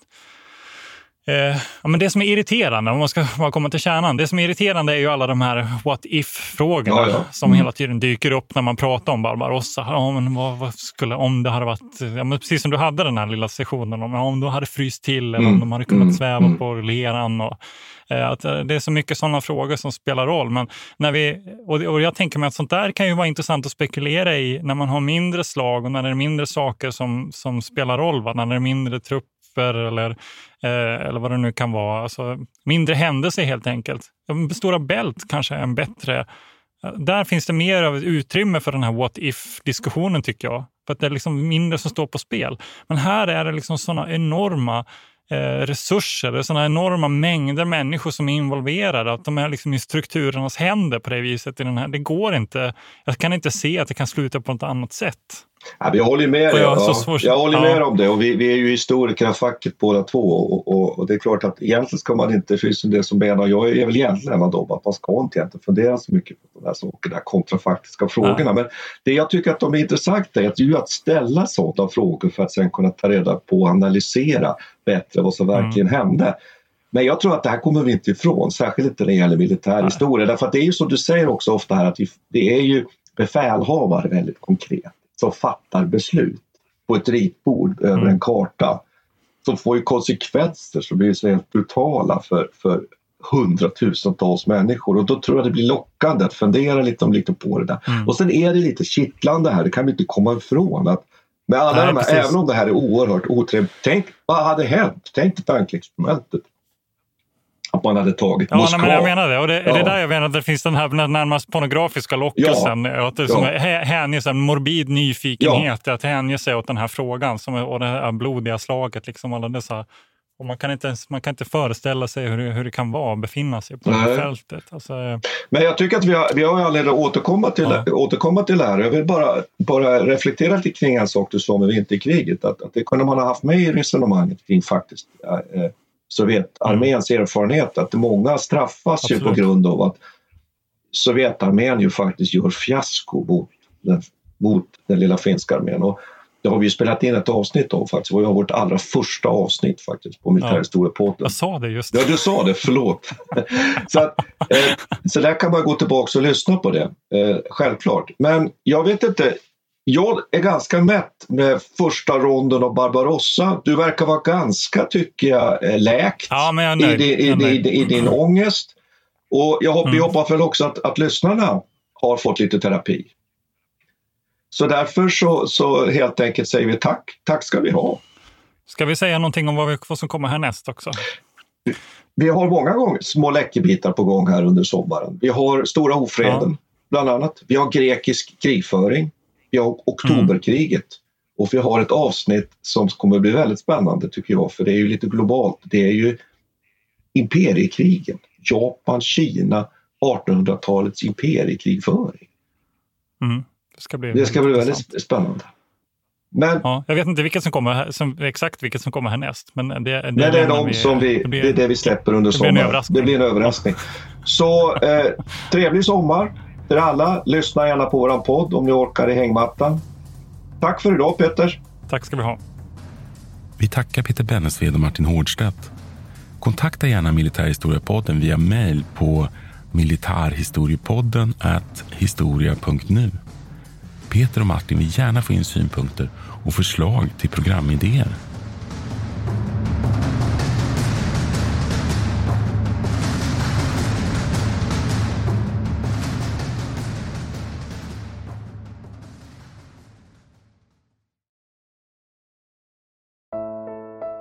[1.28, 4.28] Eh, ja, men det som är irriterande, om man ska bara komma till kärnan, det
[4.28, 7.24] som är irriterande är ju alla de här what if-frågorna Ja, ja.
[7.32, 7.58] som Mm.
[7.58, 9.86] hela tiden dyker upp när man pratar om Barbarossa.
[9.90, 13.04] Ja, men vad, vad skulle, om det hade varit, ja, men precis som du hade
[13.04, 15.60] den här lilla sessionen om, ja, om du hade fryst till eller om Mm.
[15.60, 16.14] de hade kunnat Mm.
[16.14, 16.58] sväva Mm.
[16.58, 17.42] på leran.
[17.42, 17.58] Och,
[18.10, 20.50] eh, att, eh, det är så mycket sådana frågor som spelar roll.
[20.50, 20.68] Men
[20.98, 23.72] när vi, och, och jag tänker mig att sånt där kan ju vara intressant att
[23.72, 27.62] spekulera i när man har mindre slag och när det är mindre saker som, som
[27.62, 28.24] spelar roll.
[28.24, 28.34] Va?
[28.34, 29.00] När det är mindre
[29.50, 30.10] trupper eller,
[30.64, 32.04] eh, eller vad det nu kan vara.
[32.04, 34.02] Alltså, mindre händelser helt enkelt.
[34.56, 36.26] Stora Bält kanske är en bättre...
[36.84, 40.66] Eh, där finns det mer av ett utrymme för den här what if-diskussionen tycker jag.
[40.88, 42.58] För att det är liksom mindre som står på spel.
[42.88, 44.86] Men här är det liksom sådana enorma
[45.32, 49.14] eh, resurser, det är sådana enorma mängder människor som är involverade.
[49.14, 51.60] Att de är liksom i strukturernas händer på det viset.
[51.60, 51.88] I den här.
[51.88, 52.74] Det går inte.
[53.06, 55.46] Jag kan inte se att det kan sluta på något annat sätt.
[55.80, 56.64] Ja, vi håller med Och dig.
[56.64, 57.18] jag Ja.
[57.22, 57.62] Jag håller ja.
[57.62, 61.00] med om det och vi, vi är ju historiker av facket båda två och, och,
[61.00, 63.70] och det är klart att egentligen ska man inte, precis som det som menar, jag
[63.70, 66.60] är väl egentligen en av dem, att man ska inte egentligen fundera så mycket på
[66.60, 68.54] de här sakerna, kontrafaktiska frågorna.
[68.54, 68.66] Men
[69.04, 72.44] det jag tycker att de är intressanta är att, ju att ställa sådana frågor för
[72.44, 74.56] att sen kunna ta reda på och analysera
[74.86, 76.36] bättre vad som verkligen hände.
[76.92, 79.38] Men jag tror att det här kommer vi inte ifrån, särskilt inte när det gäller
[79.38, 80.26] militär historia.
[80.26, 82.62] Därför att det är ju som du säger också ofta här att vi, det är
[82.62, 82.86] ju
[83.18, 86.42] befälhavare väldigt konkret som fattar beslut
[86.88, 88.82] på ett ritbord över en karta
[89.46, 92.82] som får ju konsekvenser som blir så helt brutala för, för
[93.32, 97.60] hundratusentals människor och då tror jag det blir lockande att fundera lite, om, lite på
[97.60, 97.80] det där.
[98.08, 100.88] Och sen är det lite kittlande här, det kan vi inte komma ifrån.
[100.88, 101.04] Att
[101.46, 104.64] med alla Nej, de här, även om det här är oerhört otrevligt, tänk vad hade
[104.64, 105.12] hänt?
[105.14, 106.42] Tänk dig tankeexperimentet.
[107.80, 108.78] Att man hade tagit Ja, Moskva.
[108.78, 109.40] nej, men jag menar det.
[109.40, 109.74] Och det, Ja.
[109.74, 112.86] det är där jag menar att det finns den här närmast pornografiska lockelsen.
[112.86, 113.08] Ja.
[113.08, 113.50] Att det som Ja.
[113.50, 115.88] är hä- hänge sig, en morbid nyfikenhet.
[115.88, 119.08] Att hänge sig åt den här frågan som och det här blodiga slaget.
[119.08, 119.86] Liksom alla dessa,
[120.40, 122.92] och man, kan inte, ens- man kan inte föreställa sig hur det, hur det kan
[122.92, 124.18] vara att befinna sig på det här Nej.
[124.18, 124.64] fältet.
[124.70, 125.20] Alltså, eh,
[125.50, 128.66] Men jag tycker att vi har, vi har anledning att återkomma till, återkomma till det
[128.66, 128.80] här.
[128.80, 132.46] Jag vill bara, bara reflektera lite kring en sak du sa med vinterkriget.
[132.46, 135.08] Att, att det kunde man ha haft med i resonemanget kring faktiskt
[135.56, 135.64] eh,
[136.10, 137.78] Sovjetarméns erfarenhet.
[137.78, 139.38] Att många straffas ju på Absolut.
[139.38, 139.96] grund av att
[140.92, 143.50] Sovjetarmén ju faktiskt gör fiasko mot
[143.82, 144.02] den,
[144.38, 145.84] mot den lilla finska armén.
[145.84, 146.00] Och
[146.42, 148.12] det har vi spelat in ett avsnitt om faktiskt.
[148.12, 151.16] Det var vårt allra första avsnitt faktiskt på Militärhistoriepodden.
[151.20, 151.94] jag sa det just.
[151.94, 153.10] Ja, du sa det, förlåt.
[153.88, 158.12] så, att, eh, så där kan man gå tillbaka och lyssna på det, eh, självklart.
[158.20, 159.38] Men jag vet inte,
[159.92, 163.62] jag är ganska mätt med första ronden av Barbarossa.
[163.66, 167.86] Du verkar vara ganska, tycker jag, eh, läkt Ja, jag i, din, i, är i,
[167.86, 168.76] din ångest.
[169.32, 170.04] Och jag hoppas, Mm.
[170.04, 171.62] hoppas väl också att, att lyssnarna
[171.94, 173.06] har fått lite terapi.
[174.50, 177.04] Så därför så, så helt enkelt säger vi tack.
[177.24, 178.00] Tack ska vi ha.
[178.66, 180.92] Ska vi säga någonting om vad, vi, vad som kommer härnäst också?
[182.16, 185.20] Vi har många gånger små läckerbitar på gång här under sommaren.
[185.22, 186.58] Vi har Stora ofreden,
[186.90, 187.44] bland annat.
[187.48, 189.12] Vi har grekisk krigföring.
[189.52, 190.86] Vi har oktoberkriget.
[191.38, 194.78] Och vi har ett avsnitt som kommer bli väldigt spännande tycker jag, för det är
[194.78, 195.58] ju lite globalt.
[195.64, 196.18] Det är ju
[197.14, 198.18] imperiekrigen.
[198.52, 199.68] Japan, Kina,
[200.28, 202.28] 1800-talets imperiekrigföring.
[203.22, 203.44] Mm.
[203.76, 205.44] Det ska bli, Det ska bli väldigt spännande.
[206.32, 209.52] Men Ja, jag vet inte vilket som kommer, som, exakt vilket som kommer härnäst.
[209.54, 211.76] Men det, det, Nej, det är de som vi, det blir- det är det vi
[211.76, 212.84] släpper under sommaren.
[212.90, 213.74] Det blir en överraskning.
[214.26, 215.06] Så eh,
[215.52, 217.24] trevlig sommar till alla.
[217.26, 219.82] Lyssna gärna på våran podd om ni orkar i hängmattan.
[220.60, 221.62] Tack för idag Peter.
[221.90, 222.38] Tack ska vi ha.
[223.58, 225.72] Vi tackar Peter Bennesved och Martin Hårdstedt.
[226.40, 229.28] Kontakta gärna Militärhistoriepodden via mejl på
[229.72, 231.34] militarhistoriepodden
[231.92, 233.12] historia.nu.
[234.10, 236.10] Peter och Martin vill gärna få in synpunkter
[236.44, 238.08] och förslag till programidéer.